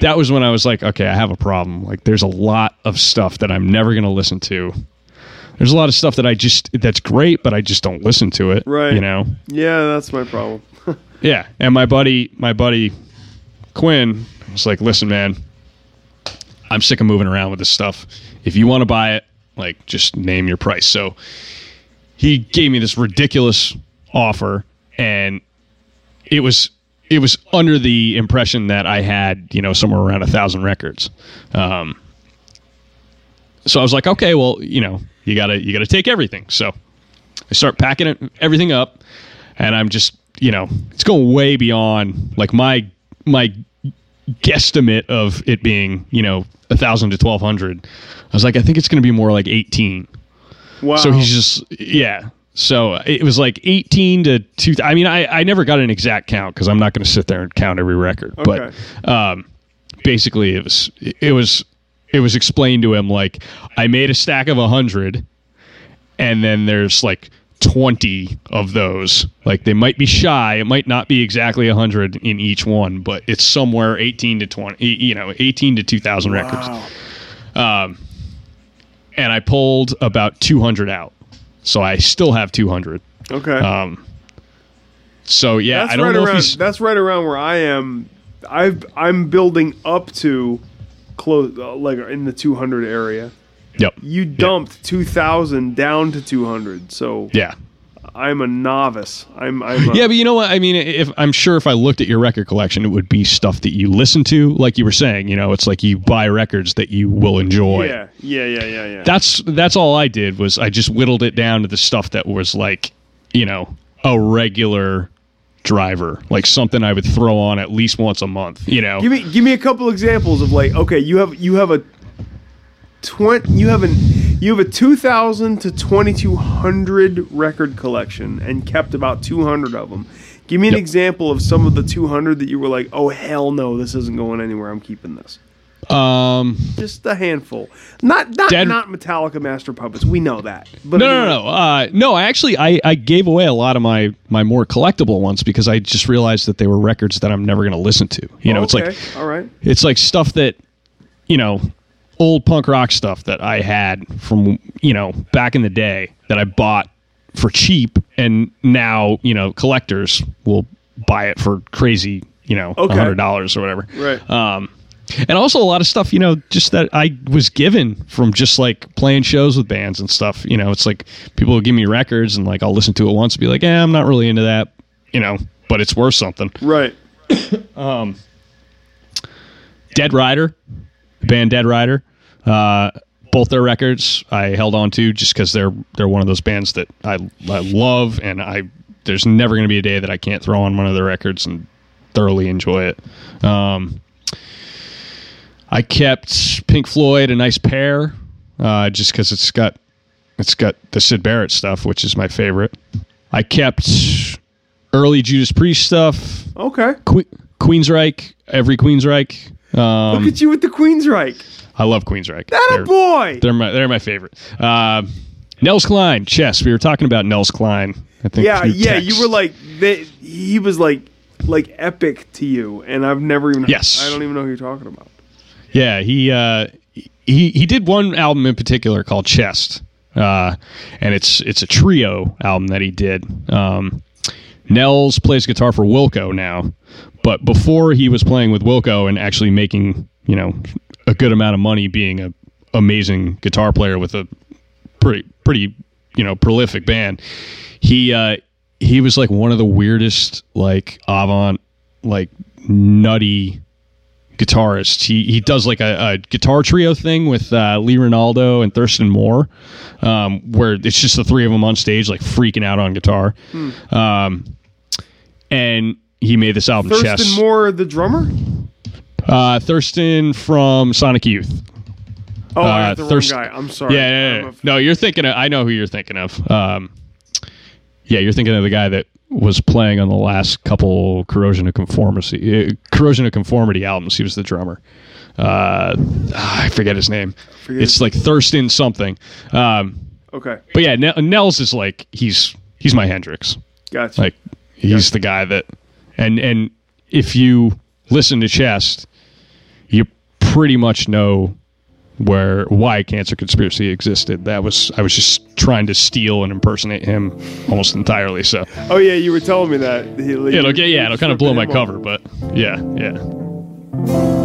[0.00, 1.84] that was when I was like, okay, I have a problem.
[1.84, 4.72] Like, there's a lot of stuff that I'm never going to listen to.
[5.58, 8.30] There's a lot of stuff that I just, that's great, but I just don't listen
[8.32, 8.62] to it.
[8.66, 8.92] Right.
[8.92, 9.24] You know?
[9.48, 10.62] Yeah, that's my problem.
[11.22, 11.46] Yeah.
[11.58, 12.92] And my buddy, my buddy
[13.72, 15.34] Quinn was like, listen, man,
[16.70, 18.06] I'm sick of moving around with this stuff.
[18.44, 19.24] If you want to buy it,
[19.56, 20.86] like, just name your price.
[20.86, 21.16] So
[22.16, 23.74] he gave me this ridiculous
[24.12, 24.64] offer,
[24.98, 25.40] and
[26.26, 26.70] it was
[27.08, 31.08] it was under the impression that I had, you know, somewhere around a thousand records.
[31.54, 32.00] Um,
[33.64, 36.46] so I was like, okay, well, you know, you gotta you gotta take everything.
[36.48, 36.72] So
[37.50, 39.02] I start packing it, everything up,
[39.58, 42.86] and I'm just, you know, it's going way beyond like my
[43.26, 43.52] my
[44.42, 47.86] guesstimate of it being, you know, a thousand to twelve hundred.
[47.86, 50.08] I was like, I think it's going to be more like eighteen.
[50.82, 50.96] Wow.
[50.96, 52.30] So he's just yeah.
[52.54, 56.26] So it was like 18 to 2 I mean I I never got an exact
[56.26, 58.34] count cuz I'm not going to sit there and count every record.
[58.38, 58.70] Okay.
[59.04, 59.44] But um
[60.04, 61.66] basically it was it was
[62.16, 63.42] it was explained to him like
[63.76, 65.24] I made a stack of 100
[66.18, 69.26] and then there's like 20 of those.
[69.44, 73.22] Like they might be shy, it might not be exactly 100 in each one, but
[73.26, 76.68] it's somewhere 18 to 20, you know, 18 to 2000 records.
[77.54, 77.98] Um
[79.16, 81.12] and I pulled about 200 out.
[81.62, 83.00] So I still have 200.
[83.30, 83.58] Okay.
[83.58, 84.06] Um,
[85.24, 87.56] so yeah, that's I don't right know around, if he's That's right around where I
[87.56, 88.08] am.
[88.48, 90.60] I've I'm building up to
[91.16, 93.30] close uh, like in the 200 area.
[93.78, 93.94] Yep.
[94.02, 96.92] You dumped 2000 down to 200.
[96.92, 97.54] So Yeah.
[98.14, 99.26] I'm a novice.
[99.36, 100.50] I'm I'm a, Yeah, but you know what?
[100.50, 103.24] I mean, if I'm sure if I looked at your record collection, it would be
[103.24, 105.28] stuff that you listen to, like you were saying.
[105.28, 107.86] You know, it's like you buy records that you will enjoy.
[107.86, 109.02] yeah, yeah, yeah, yeah, yeah.
[109.02, 112.26] That's that's all I did was I just whittled it down to the stuff that
[112.26, 112.92] was like,
[113.34, 115.10] you know, a regular
[115.66, 118.66] driver, like something I would throw on at least once a month.
[118.66, 121.56] You know, Give me give me a couple examples of like okay, you have you
[121.56, 121.82] have a
[123.02, 123.92] twenty you have an
[124.40, 129.44] you have a two thousand to twenty two hundred record collection and kept about two
[129.44, 130.06] hundred of them.
[130.46, 130.80] Give me an Yep.
[130.80, 133.94] example of some of the two hundred that you were like, oh hell no, this
[133.94, 134.70] isn't going anywhere.
[134.70, 135.38] I'm keeping this.
[135.90, 137.68] Um, Just a handful.
[138.02, 140.04] Not not Dead- not Metallica Master Puppets.
[140.04, 140.68] We know that.
[140.84, 141.48] But no, I no, no, no.
[141.48, 145.20] Uh, no, I actually I, I gave away a lot of my my more collectible
[145.20, 148.08] ones because I just realized that they were records that I'm never going to listen
[148.08, 148.28] to.
[148.40, 149.48] You know, it's okay, like all right.
[149.62, 150.56] it's like stuff that
[151.26, 151.60] you know
[152.18, 156.38] old punk rock stuff that i had from you know back in the day that
[156.38, 156.88] i bought
[157.34, 160.64] for cheap and now you know collectors will
[161.06, 162.94] buy it for crazy you know a Okay.
[162.96, 164.30] hundred dollars or whatever Right.
[164.30, 164.70] um
[165.28, 168.58] and also a lot of stuff you know just that i was given from just
[168.58, 171.86] like playing shows with bands and stuff you know it's like people will give me
[171.86, 174.28] records and like i'll listen to it once and be like eh, i'm not really
[174.28, 174.72] into that
[175.12, 175.38] you know
[175.68, 176.94] but it's worth something Right.
[179.94, 180.54] Dead Rider,
[181.20, 182.02] the band Dead Rider.
[182.44, 182.90] Uh,
[183.32, 186.72] both their records I held on to just because they're they're one of those bands
[186.74, 187.14] that I,
[187.48, 188.62] I love, and I
[189.04, 191.04] there's never going to be a day that I can't throw on one of their
[191.04, 191.66] records and
[192.14, 193.44] thoroughly enjoy it.
[193.44, 194.00] Um,
[195.76, 198.14] I kept Pink Floyd a nice pair,
[198.58, 199.76] uh, just because it's got
[200.38, 202.74] it's got the Syd Barrett stuff, which is my favorite.
[203.30, 204.38] I kept
[204.94, 206.94] early Judas Priest stuff, Okay.
[207.04, 207.26] que-
[207.60, 209.50] Queensryche, every Queensryche.
[209.78, 211.42] Um, Look at you with the Queensryche.
[211.76, 212.46] I love Queensryche.
[212.48, 213.38] That They're- boy.
[213.42, 214.32] They're my they're my favorite.
[214.58, 215.10] Um
[215.60, 216.64] Nels Cline, Chest.
[216.64, 217.94] We were talking about Nels Cline.
[218.24, 218.46] I think.
[218.46, 218.92] Yeah, yeah.
[218.94, 219.08] text.
[219.08, 221.02] You were like they, he was like
[221.46, 223.66] like epic to you, and I've never even.
[223.68, 224.02] Yes.
[224.06, 225.08] I don't even know who you're talking about.
[225.76, 229.82] Yeah, he uh, he he did one album in particular called Chest,
[230.14, 230.56] uh,
[231.02, 233.26] and it's it's a trio album that he did.
[233.52, 234.02] Um,
[234.70, 236.72] Nels plays guitar for Wilco now,
[237.22, 240.54] but before he was playing with Wilco and actually making you know
[241.06, 242.32] a good amount of money, being a
[242.72, 244.26] amazing guitar player with a
[245.00, 245.74] pretty pretty
[246.16, 247.20] you know prolific band,
[247.80, 248.38] he uh,
[248.80, 251.60] he was like one of the weirdest like avant
[252.02, 252.30] like
[252.66, 253.60] nutty
[254.38, 255.02] guitarist.
[255.04, 259.08] He he does like a, a guitar trio thing with uh, Lee Ranaldo and Thurston
[259.08, 259.48] Moore,
[260.02, 263.34] um, where it's just the three of them on stage like freaking out on guitar.
[263.90, 264.44] Um,
[265.50, 266.90] and he made this album.
[266.90, 267.36] Thurston Chest.
[267.36, 268.26] Moore, the drummer.
[269.28, 271.62] Uh, Thurston from Sonic Youth.
[272.54, 273.50] Oh, I Uh, the Thirst- wrong guy.
[273.52, 273.94] I'm sorry.
[273.94, 274.08] Yeah,
[274.38, 274.50] yeah, yeah.
[274.62, 275.24] No, you're thinking.
[275.26, 276.50] Of, I know who you're thinking of.
[276.50, 276.90] Um,
[278.04, 281.74] yeah, you're thinking of the guy that was playing on the last couple corrosion of
[281.74, 284.16] conformity uh, corrosion of conformity albums.
[284.16, 284.80] He was the drummer.
[285.38, 285.94] Uh,
[286.34, 287.34] ah, I forget his name.
[287.64, 289.18] Forget it's his- like Thurston something.
[289.52, 289.98] Um,
[290.32, 293.56] okay, but yeah, Nel- Nels is like he's he's my Hendrix.
[293.90, 294.20] gotcha.
[294.20, 294.34] Like
[294.74, 295.66] he's the guy that,
[296.16, 296.70] and and
[297.10, 297.72] if you
[298.10, 299.06] listen to Chest,
[299.88, 300.06] you
[300.40, 301.54] pretty much know
[302.18, 304.44] where why Cancer Conspiracy existed.
[304.44, 307.30] That was I was just trying to steal and impersonate him
[307.68, 308.42] almost entirely.
[308.42, 310.04] So oh yeah, you were telling me that.
[310.18, 312.20] He, it'll get yeah, it'll kind of blow my cover, but
[312.54, 314.35] yeah, yeah.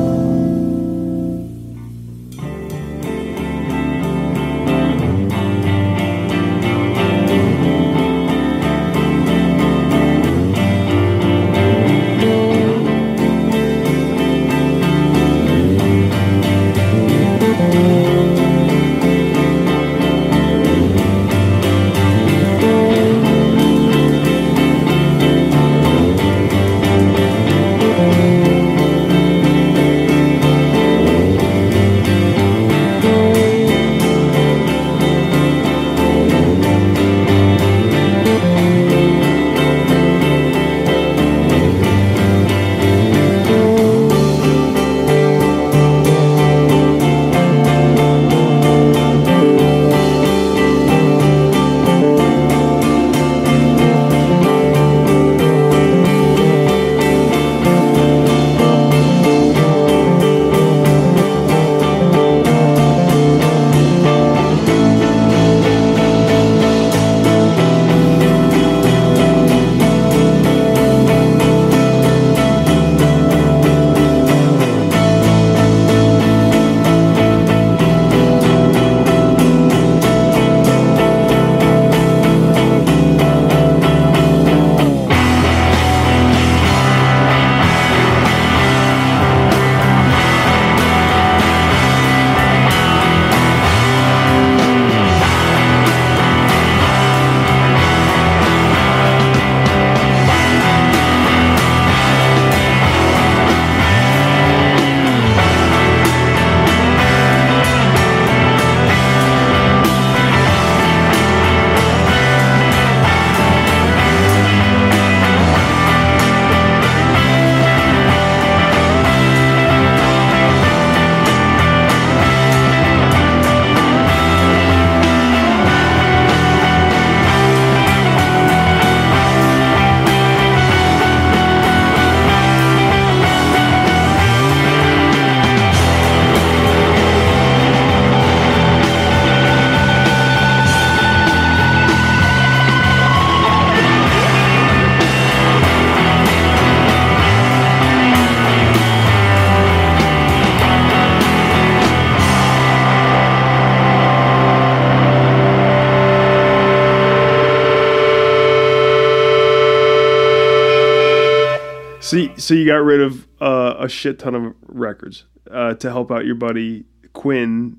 [162.42, 166.26] So, you- got rid of uh, a shit ton of records uh, to help out
[166.26, 167.78] your buddy Quinn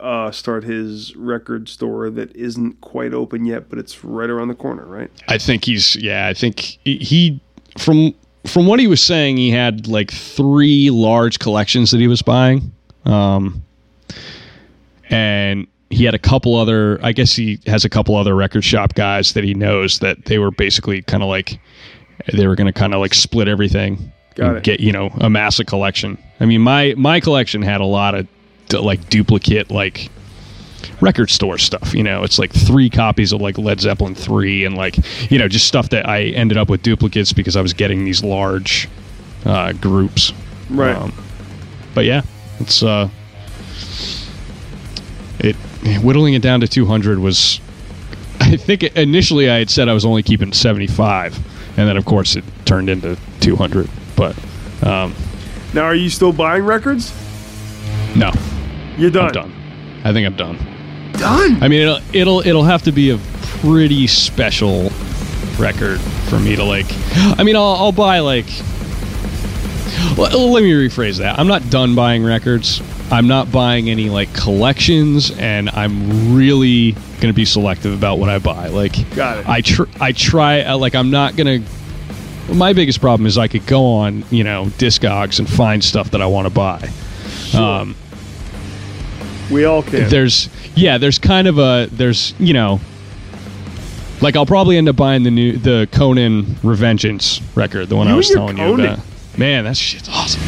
[0.00, 4.54] uh, start his record store that isn't quite open yet, but it's right around the
[4.54, 5.10] corner, right?
[5.28, 6.26] I think he's yeah.
[6.26, 7.40] I think he,
[7.78, 8.14] from
[8.46, 12.72] from what he was saying, he had like three large collections that he was buying,
[13.04, 13.62] um,
[15.10, 16.98] and he had a couple other.
[17.02, 20.38] I guess he has a couple other record shop guys that he knows that they
[20.38, 21.60] were basically kind of like
[22.32, 24.12] they were going to kind of like split everything.
[24.34, 24.64] Got and it.
[24.64, 26.18] Get you know amass a collection.
[26.40, 28.26] I mean my my collection had a lot of
[28.68, 30.10] d- like duplicate like
[31.00, 31.94] record store stuff.
[31.94, 34.96] You know, it's like three copies of like Led Zeppelin three, and like
[35.30, 38.24] you know, just stuff that I ended up with duplicates because I was getting these
[38.24, 38.88] large
[39.44, 40.32] uh, groups.
[40.70, 41.12] Right.
[41.94, 42.22] but yeah,
[42.60, 43.08] it's uh,
[45.40, 45.56] it
[46.02, 47.60] whittling it down to two hundred was.
[48.40, 51.38] I think initially I had said I was only keeping seventy five,
[51.76, 53.88] and then of course it turned into two hundred.
[54.16, 54.36] But
[54.84, 55.14] um,
[55.74, 57.12] Now, are you still buying records?
[58.16, 58.30] no,
[58.98, 59.26] You're done.
[59.28, 59.52] I'm done.
[60.04, 60.58] I think I'm done.
[61.12, 61.62] Done.
[61.62, 63.18] I mean, it'll it'll it'll have to be a
[63.60, 64.90] pretty special
[65.58, 66.86] record for me to like.
[67.38, 68.46] I mean, I'll, I'll buy like.
[70.16, 71.38] Well, let me rephrase that.
[71.38, 72.82] I'm not done buying records.
[73.10, 78.38] I'm not buying any like collections, and I'm really gonna be selective about what I
[78.38, 78.66] buy.
[78.68, 79.48] Like, Got it.
[79.48, 81.60] I tr- I try uh, like I'm not gonna.
[82.52, 86.20] My biggest problem is I could go on you know Discogs and find stuff that
[86.20, 86.90] I want to buy.
[87.56, 87.94] Um,
[89.50, 90.08] We all can.
[90.10, 92.80] there's yeah there's kind of a there's you know
[94.22, 98.14] like i'll probably end up buying the new the conan revengeance record the one You
[98.14, 98.86] i was telling you Conan.
[98.94, 99.00] about
[99.36, 100.40] man that shit's awesome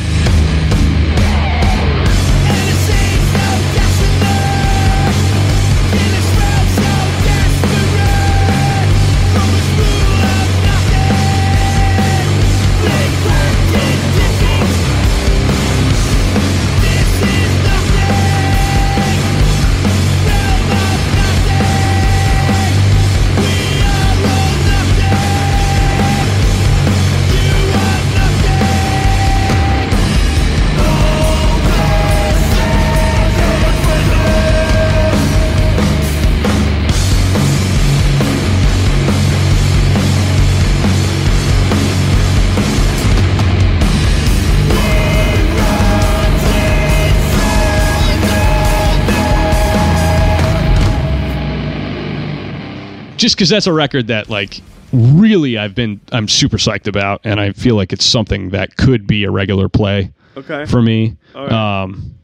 [53.24, 54.60] just because that's a record that like
[54.92, 59.06] really i've been i'm super psyched about and i feel like it's something that could
[59.06, 60.66] be a regular play okay.
[60.66, 61.51] for me right.
[61.51, 62.14] um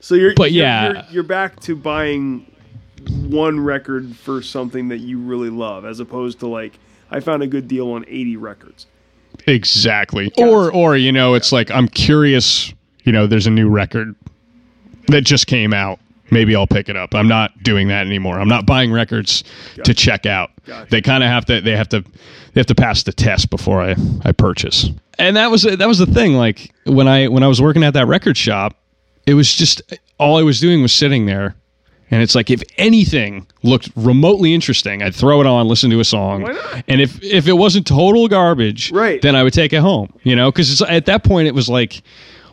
[0.00, 0.92] so you're, but you're- yeah.
[0.92, 2.46] you're, you're back to buying
[3.08, 6.78] one record for something that you really love, as opposed to like
[7.10, 8.86] I found a good deal on 80 records.
[9.46, 10.32] Exactly.
[10.36, 12.72] Or or you know, it's like I'm curious,
[13.04, 14.14] you know, there's a new record
[15.08, 15.98] that just came out.
[16.30, 17.14] Maybe I'll pick it up.
[17.14, 18.38] I'm not doing that anymore.
[18.40, 19.44] I'm not buying records
[19.84, 20.50] to check out.
[20.66, 20.90] Gotcha.
[20.90, 23.82] They kind of have to they have to they have to pass the test before
[23.82, 23.94] I
[24.24, 24.90] I purchase.
[25.18, 27.94] And that was that was the thing like when I when I was working at
[27.94, 28.76] that record shop,
[29.26, 29.82] it was just
[30.18, 31.54] all I was doing was sitting there
[32.10, 36.04] and it's like if anything looked remotely interesting, I'd throw it on, listen to a
[36.04, 36.48] song,
[36.88, 39.20] and if if it wasn't total garbage, Right.
[39.20, 40.10] then I would take it home.
[40.22, 42.00] You know, because at that point it was like,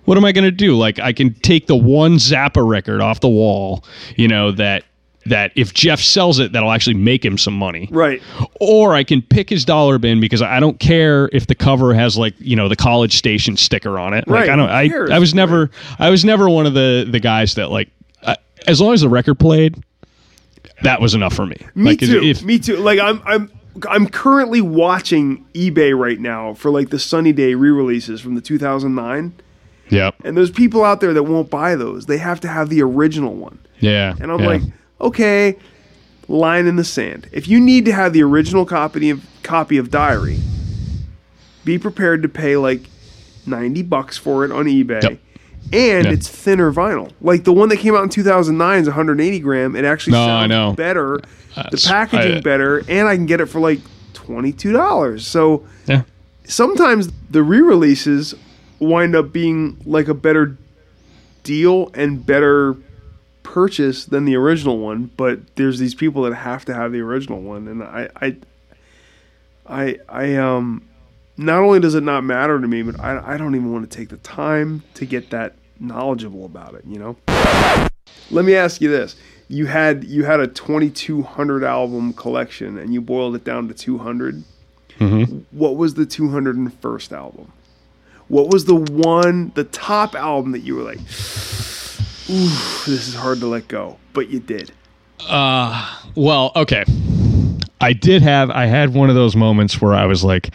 [0.06, 0.78] what am I going to do?
[0.78, 3.84] Like I can take the one Zappa record off the wall,
[4.16, 4.84] you know that
[5.26, 7.90] that if Jeff sells it, that'll actually make him some money.
[7.92, 8.22] Right.
[8.60, 12.18] Or I can pick his dollar bin because I don't care if the cover has
[12.18, 14.28] like you know the College Station sticker on it.
[14.28, 14.70] Like Right, I don't.
[14.70, 15.16] I?
[15.16, 17.90] I was never I was never one of the the guys that like
[18.26, 18.38] I,
[18.68, 19.84] as long as the record played,
[20.84, 21.58] that was enough for me.
[21.74, 22.22] Me like too.
[22.22, 22.78] If, Me too.
[22.78, 23.52] Like I'm I'm
[23.90, 29.34] I'm currently watching eBay right now for like the Sunny Day re-releases from the 2009,
[29.90, 30.16] yep.
[30.24, 32.06] and there's people out there that won't buy those.
[32.06, 33.60] They have to have the original one.
[33.80, 34.16] Yeah.
[34.20, 34.48] And I'm yeah.
[34.48, 34.62] like,
[35.02, 35.58] okay,
[36.28, 37.30] line in the sand.
[37.32, 40.40] If you need to have the original copy of copy of Diary,
[41.64, 42.82] be prepared to pay like
[43.46, 45.04] 90 bucks for it on eBay.
[45.04, 45.20] Yep.
[45.74, 46.12] And Yeah.
[46.12, 47.12] it's thinner vinyl.
[47.22, 49.76] Like the one that came out in 2009 is 180 gram.
[49.76, 50.74] It actually No, I know.
[50.74, 51.20] better.
[51.56, 53.80] That's- the packaging I- uh, better, and I can get it for like
[54.14, 55.26] $22.
[55.26, 56.04] So yeah.
[56.46, 58.36] sometimes the re-releases
[58.80, 60.58] wind up being like a better
[61.44, 62.76] deal and better
[63.44, 67.40] purchase than the original one but there's these people that have to have the original
[67.40, 68.36] one and i i
[69.68, 70.88] i, I um
[71.38, 73.98] not only does it not matter to me but I, I don't even want to
[73.98, 77.18] take the time to get that knowledgeable about it you know
[78.32, 79.16] let me ask you this
[79.48, 84.44] you had you had a 2200 album collection and you boiled it down to 200
[85.00, 85.40] Mm-hmm.
[85.58, 87.52] What was the 201st album?
[88.28, 91.00] What was the one, the top album that you were like,
[92.28, 94.72] this is hard to let go, but you did?
[95.28, 96.84] Uh, well, okay.
[97.80, 100.50] I did have, I had one of those moments where I was like,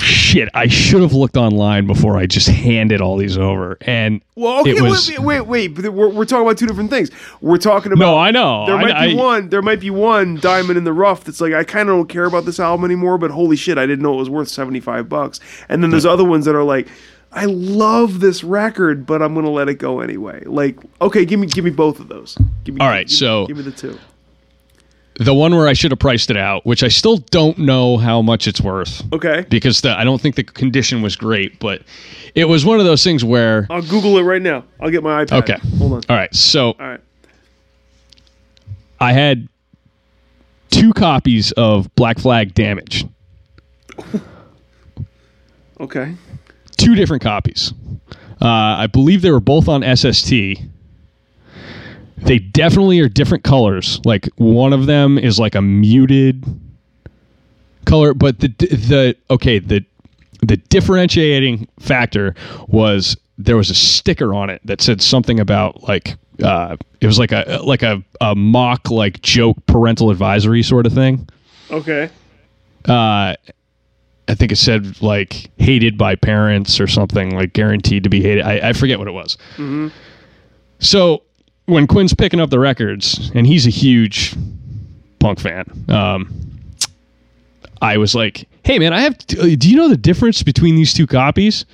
[0.00, 3.78] shit, I should have looked online before I just handed all these over.
[3.82, 5.68] And well, okay, it was, wait, wait, wait.
[5.68, 7.10] But we're, we're talking about two different things.
[7.40, 8.04] We're talking about.
[8.04, 8.66] No, I know.
[8.66, 9.48] There I, might be I, one.
[9.48, 12.24] There might be one diamond in the rough that's like I kind of don't care
[12.24, 13.18] about this album anymore.
[13.18, 15.40] But holy shit, I didn't know it was worth seventy five bucks.
[15.68, 16.88] And then there's other ones that are like.
[17.30, 20.42] I love this record, but I'm gonna let it go anyway.
[20.46, 22.38] Like, okay, give me give me both of those.
[22.64, 23.98] Give me, All right, give so- give me the two.
[25.18, 28.22] The one where I should have priced it out, which I still don't know how
[28.22, 29.02] much it's worth.
[29.12, 31.82] Okay, Because the, I don't think the condition was great, but
[32.36, 33.66] it was one of those things where.
[33.68, 34.64] I'll Google it right now.
[34.80, 35.42] I'll get my iPad.
[35.42, 35.58] Okay.
[35.78, 36.02] hold on.
[36.08, 36.32] All right.
[36.34, 37.00] So All right,
[39.00, 39.48] I had
[40.70, 43.04] two copies of Black Flag Damage,
[45.80, 46.14] okay,
[46.76, 47.72] two different copies.
[48.40, 50.32] Uh, I believe they were both on SST.
[52.22, 54.00] They definitely are different colors.
[54.04, 56.44] Like one of them is like a muted
[57.86, 59.84] color, but the the okay the
[60.42, 62.34] the differentiating factor
[62.68, 67.18] was there was a sticker on it that said something about like uh, it was
[67.18, 71.28] like a like a, a mock like joke parental advisory sort of thing.
[71.70, 72.10] okay.
[72.84, 73.34] Uh,
[74.30, 78.44] I think it said like hated by parents or something like guaranteed to be hated.
[78.44, 79.36] I, I forget what it was.
[80.78, 81.22] So
[81.68, 84.34] when Quinn's picking up the records, and he's a huge
[85.18, 86.32] punk fan, um,
[87.82, 89.18] I was like, "Hey man, I have.
[89.18, 91.66] Do you know the difference between these two copies?"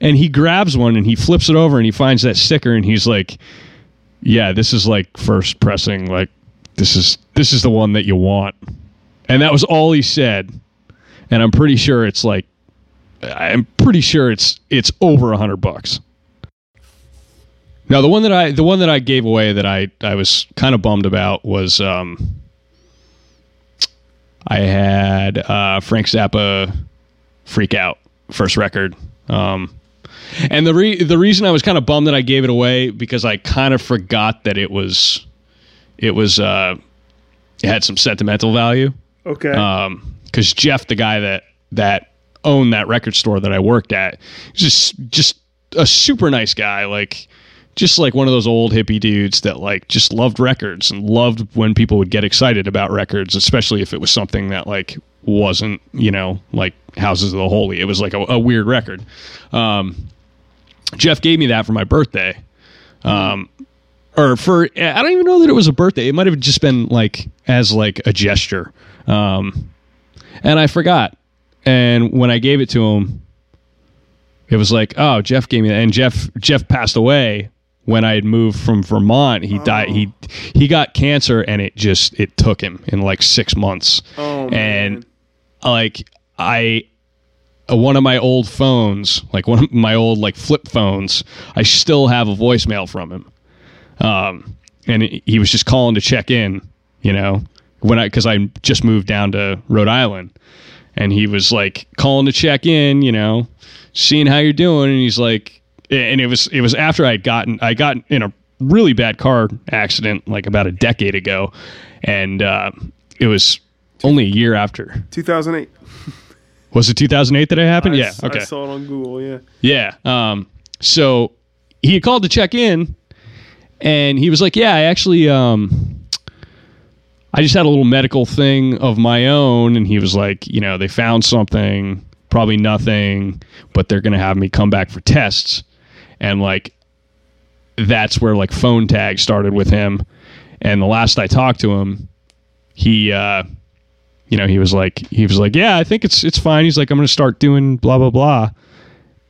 [0.00, 2.84] And he grabs one and he flips it over and he finds that sticker and
[2.84, 3.38] he's like,
[4.22, 6.08] "Yeah, this is like first pressing.
[6.08, 6.30] Like
[6.76, 8.54] this is this is the one that you want."
[9.28, 10.52] And that was all he said.
[11.32, 12.46] And I'm pretty sure it's like,
[13.22, 15.98] I'm pretty sure it's it's over a hundred bucks.
[17.88, 20.46] Now the one that I the one that I gave away that I I was
[20.56, 22.34] kind of bummed about was um
[24.48, 26.72] I had uh, Frank Zappa
[27.44, 27.98] freak out
[28.30, 28.94] first record.
[29.28, 29.74] Um,
[30.50, 32.90] and the re- the reason I was kind of bummed that I gave it away
[32.90, 35.26] because I kind of forgot that it was
[35.98, 36.76] it was uh,
[37.62, 38.92] it had some sentimental value
[39.24, 39.50] Okay.
[40.26, 42.12] because Jeff, the guy that that
[42.44, 44.20] owned that record store that I worked at,
[44.52, 45.38] just just
[45.76, 47.26] a super nice guy, like
[47.76, 51.46] just like one of those old hippie dudes that like just loved records and loved
[51.54, 55.80] when people would get excited about records, especially if it was something that like wasn't
[55.92, 57.80] you know like Houses of the Holy.
[57.80, 59.04] It was like a, a weird record.
[59.52, 60.08] Um,
[60.96, 62.36] Jeff gave me that for my birthday.
[63.04, 63.48] Um,
[64.16, 66.08] or for I don't even know that it was a birthday.
[66.08, 68.72] It might have just been like as like a gesture.
[69.06, 69.68] Um,
[70.42, 71.16] and I forgot.
[71.66, 73.22] And when I gave it to him,
[74.48, 75.74] it was like, oh, Jeff gave me that.
[75.74, 77.50] And Jeff Jeff passed away
[77.86, 79.44] when I had moved from Vermont.
[79.44, 79.88] He died.
[79.88, 80.12] He
[80.54, 84.02] he got cancer, and it just it took him in like six months.
[84.18, 85.06] oh and
[85.64, 86.08] like
[86.38, 86.84] I
[87.70, 91.62] uh, one of my old phones, like one of my old like flip phones, I
[91.62, 93.32] still have a voicemail from him.
[94.00, 94.56] Um,
[94.86, 96.60] and he he was just calling to check in,
[97.02, 97.42] you know,
[97.80, 100.36] when I because I just moved down to Rhode Island,
[100.96, 103.46] and he was like calling to check in, you know,
[103.92, 107.58] seeing how you're doing, and he's like, and it was it was after I'd gotten
[107.62, 111.52] I got in a really bad car accident like about a decade ago,
[112.02, 112.70] and uh,
[113.20, 113.60] it was
[114.04, 115.04] only a year after.
[115.10, 115.68] 2008.
[116.72, 117.94] Was it 2008 that it happened?
[117.94, 118.04] I yeah.
[118.06, 118.40] s- Okay.
[118.40, 119.20] I saw it on Google.
[119.22, 119.38] Yeah.
[119.62, 119.94] Yeah.
[120.04, 120.46] Um,
[120.80, 121.32] so
[121.82, 122.94] he had called to check in,
[123.80, 126.04] and he was like, "Yeah, I actually, um,
[127.32, 130.60] I just had a little medical thing of my own." And he was like, "You
[130.60, 133.40] know, they found something, probably nothing,
[133.72, 135.62] but they're gonna have me come back for tests."
[136.20, 136.74] And like,
[137.76, 140.02] that's where like phone tag started with him.
[140.62, 142.08] And the last I talked to him,
[142.74, 143.44] he, uh,
[144.28, 146.76] you know, he was like, he was like, "Yeah, I think it's it's fine." He's
[146.76, 148.50] like, "I'm gonna start doing blah blah blah."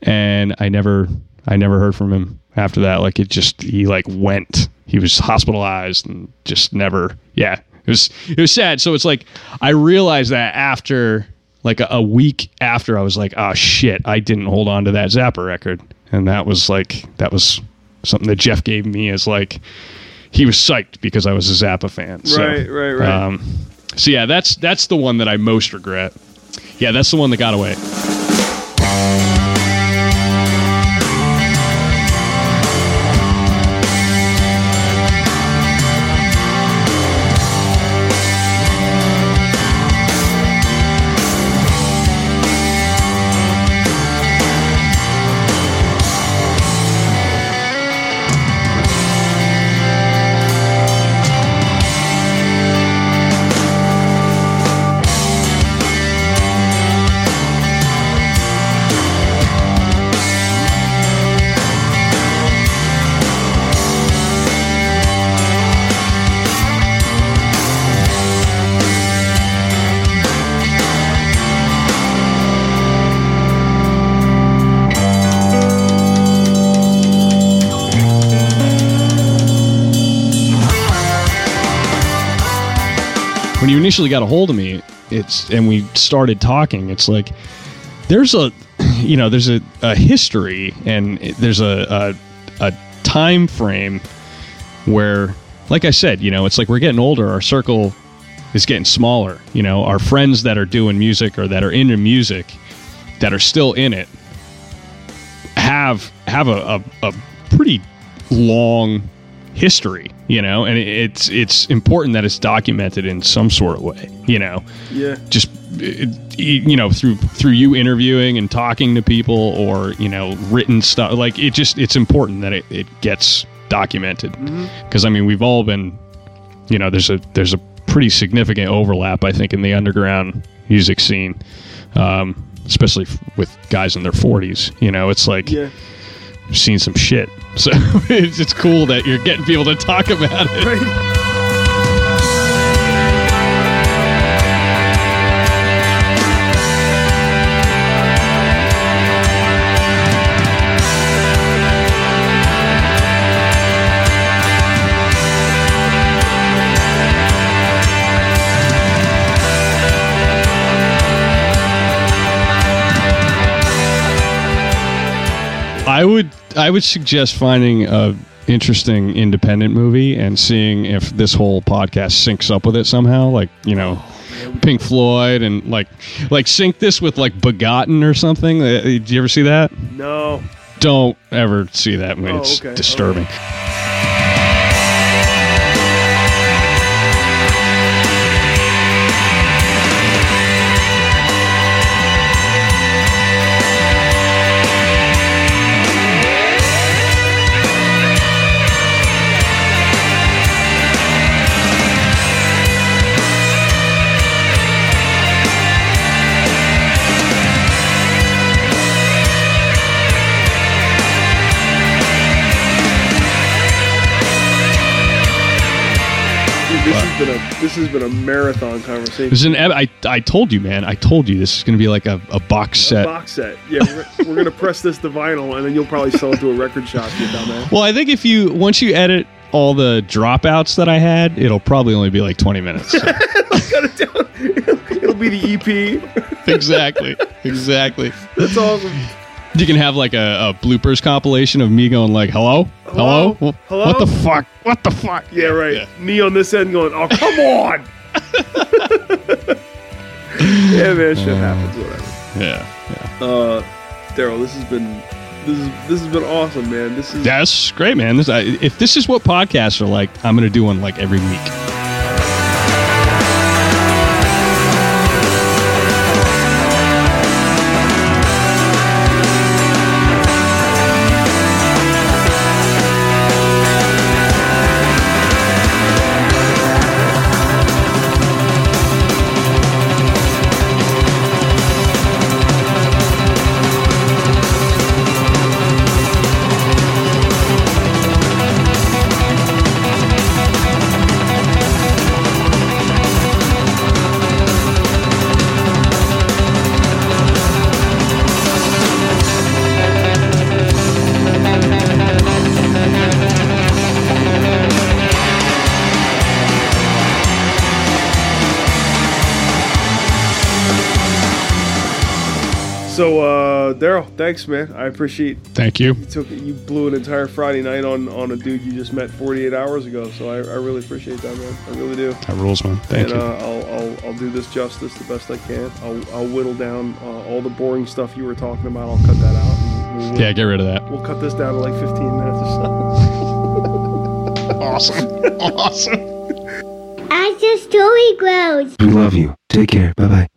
[0.03, 1.09] and I never
[1.47, 2.97] I never heard from him after that.
[2.97, 4.69] Like it just he like went.
[4.87, 7.61] He was hospitalized and just never yeah.
[7.85, 8.81] It was it was sad.
[8.81, 9.25] So it's like
[9.61, 11.27] I realized that after
[11.63, 14.93] like a, a week after I was like, oh shit, I didn't hold on to
[14.93, 15.81] that Zappa record.
[16.17, 17.61] And that was like that was
[18.03, 19.61] something that Jeff gave me as like
[20.31, 22.25] he was psyched because I was a Zappa fan.
[22.25, 23.09] So, Right, right, right.
[23.09, 23.43] Um,
[23.97, 26.15] so yeah, that's that's the one that I most regret.
[26.79, 27.75] Yeah, that's the one that got away.
[84.09, 86.91] Got a hold of me, it's and we started talking.
[86.91, 87.31] It's like
[88.09, 88.53] there's a
[88.97, 92.15] you know there's a, a history and there's a,
[92.61, 94.01] a a time frame
[94.85, 95.35] where
[95.69, 97.29] like I said, you know, it's like we're getting older.
[97.29, 97.95] Our circle
[98.55, 99.41] is getting smaller.
[99.53, 102.47] You know, our friends that are doing music or that are into music
[103.21, 104.09] that are still in it
[105.57, 107.15] have have a, a, a
[107.51, 107.81] pretty
[108.31, 109.09] long
[109.57, 114.09] history, you know, and it's it's important that it's documented in some sort of way,
[114.27, 114.63] you know.
[114.93, 115.17] Yeah.
[115.29, 115.49] Just
[116.39, 121.13] you know through through you interviewing and talking to people or you know written stuff
[121.13, 125.07] like it just it's important that it, it gets documented because Mm-hmm.
[125.07, 125.99] i mean we've all been
[126.69, 131.01] you know there's a there's a pretty significant overlap i think in the underground music
[131.01, 131.35] scene
[131.95, 135.69] um, especially f- with guys in their 40s you know it's like Yeah.
[136.53, 137.71] Seen some shit so
[138.09, 141.23] it's, it's cool that you're getting people to talk about it Right.
[165.97, 168.15] I would I would suggest finding a
[168.49, 173.29] interesting independent movie and seeing if this whole podcast syncs up with it somehow.
[173.31, 174.03] Like you know,
[174.61, 175.89] Pink Floyd and like
[176.31, 178.61] like sync this with like Begotten or something.
[178.63, 179.73] Uh, Did you ever see that?
[179.93, 180.43] No.
[180.81, 182.33] Don't ever see that movie.
[182.33, 182.75] Oh, It's okay.
[182.75, 183.25] disturbing.
[183.25, 183.33] Dude,
[217.67, 219.29] this has been a marathon conversation.
[219.31, 220.85] This is an ep- I I told you, man.
[220.85, 223.05] I told you this is going to be like a, a box set.
[223.05, 223.59] box set.
[223.69, 226.51] Yeah, we're, we're gonna press this to vinyl, and then you'll probably sell it to
[226.53, 227.11] a record shop.
[227.19, 227.73] You dumbass.
[227.73, 231.59] Well, I think if you once you edit all the dropouts that I had, it'll
[231.59, 232.93] probably only be like 20 minutes.
[233.01, 234.97] So- Cut it down.
[235.03, 236.47] It'll be the EP.
[236.49, 237.17] exactly.
[237.43, 238.13] Exactly.
[238.37, 238.93] That's awesome.
[239.59, 243.55] You can have like a, a bloopers compilation of me going like, "Hello, hello, Hello?
[243.69, 243.87] Hello?
[243.87, 245.75] what the fuck, what the fuck." Yeah, right.
[245.75, 245.89] Yeah.
[245.99, 247.85] Me on this end going, oh come on.
[250.73, 251.77] yeah, man, shit happens.
[251.77, 252.03] Whatever.
[252.39, 253.27] Yeah, yeah.
[253.27, 253.63] Uh,
[254.15, 255.03] Daryl, this has been
[255.47, 256.95] this is this has been awesome, man.
[256.95, 258.17] This is That's great, man.
[258.17, 261.21] This, I, if this is what podcasts are like, I'm gonna do one like every
[261.21, 261.41] week.
[314.17, 314.73] Thanks, man.
[314.73, 315.95] I appreciate Thank you.
[315.95, 319.11] you took you blew an entire Friday night on on a dude you just met
[319.11, 320.11] 48 hours ago.
[320.11, 321.57] So I, I really appreciate that, man.
[321.69, 322.13] I really do.
[322.13, 322.77] That rules, man.
[322.85, 323.17] Thank and you.
[323.17, 325.71] Uh, I'll, I'll I'll do this justice the best I can.
[325.83, 328.89] I'll I'll whittle down uh, all the boring stuff you were talking about.
[328.89, 329.57] I'll cut that out.
[329.57, 330.89] And we'll, yeah, get rid of that.
[330.91, 333.13] we'll cut this down to like 15 minutes or so.
[334.77, 335.07] Awesome,
[335.41, 335.95] awesome.
[337.11, 338.77] As the story grows.
[338.79, 339.35] We love you.
[339.49, 339.95] Take care.
[339.97, 340.29] Bye bye.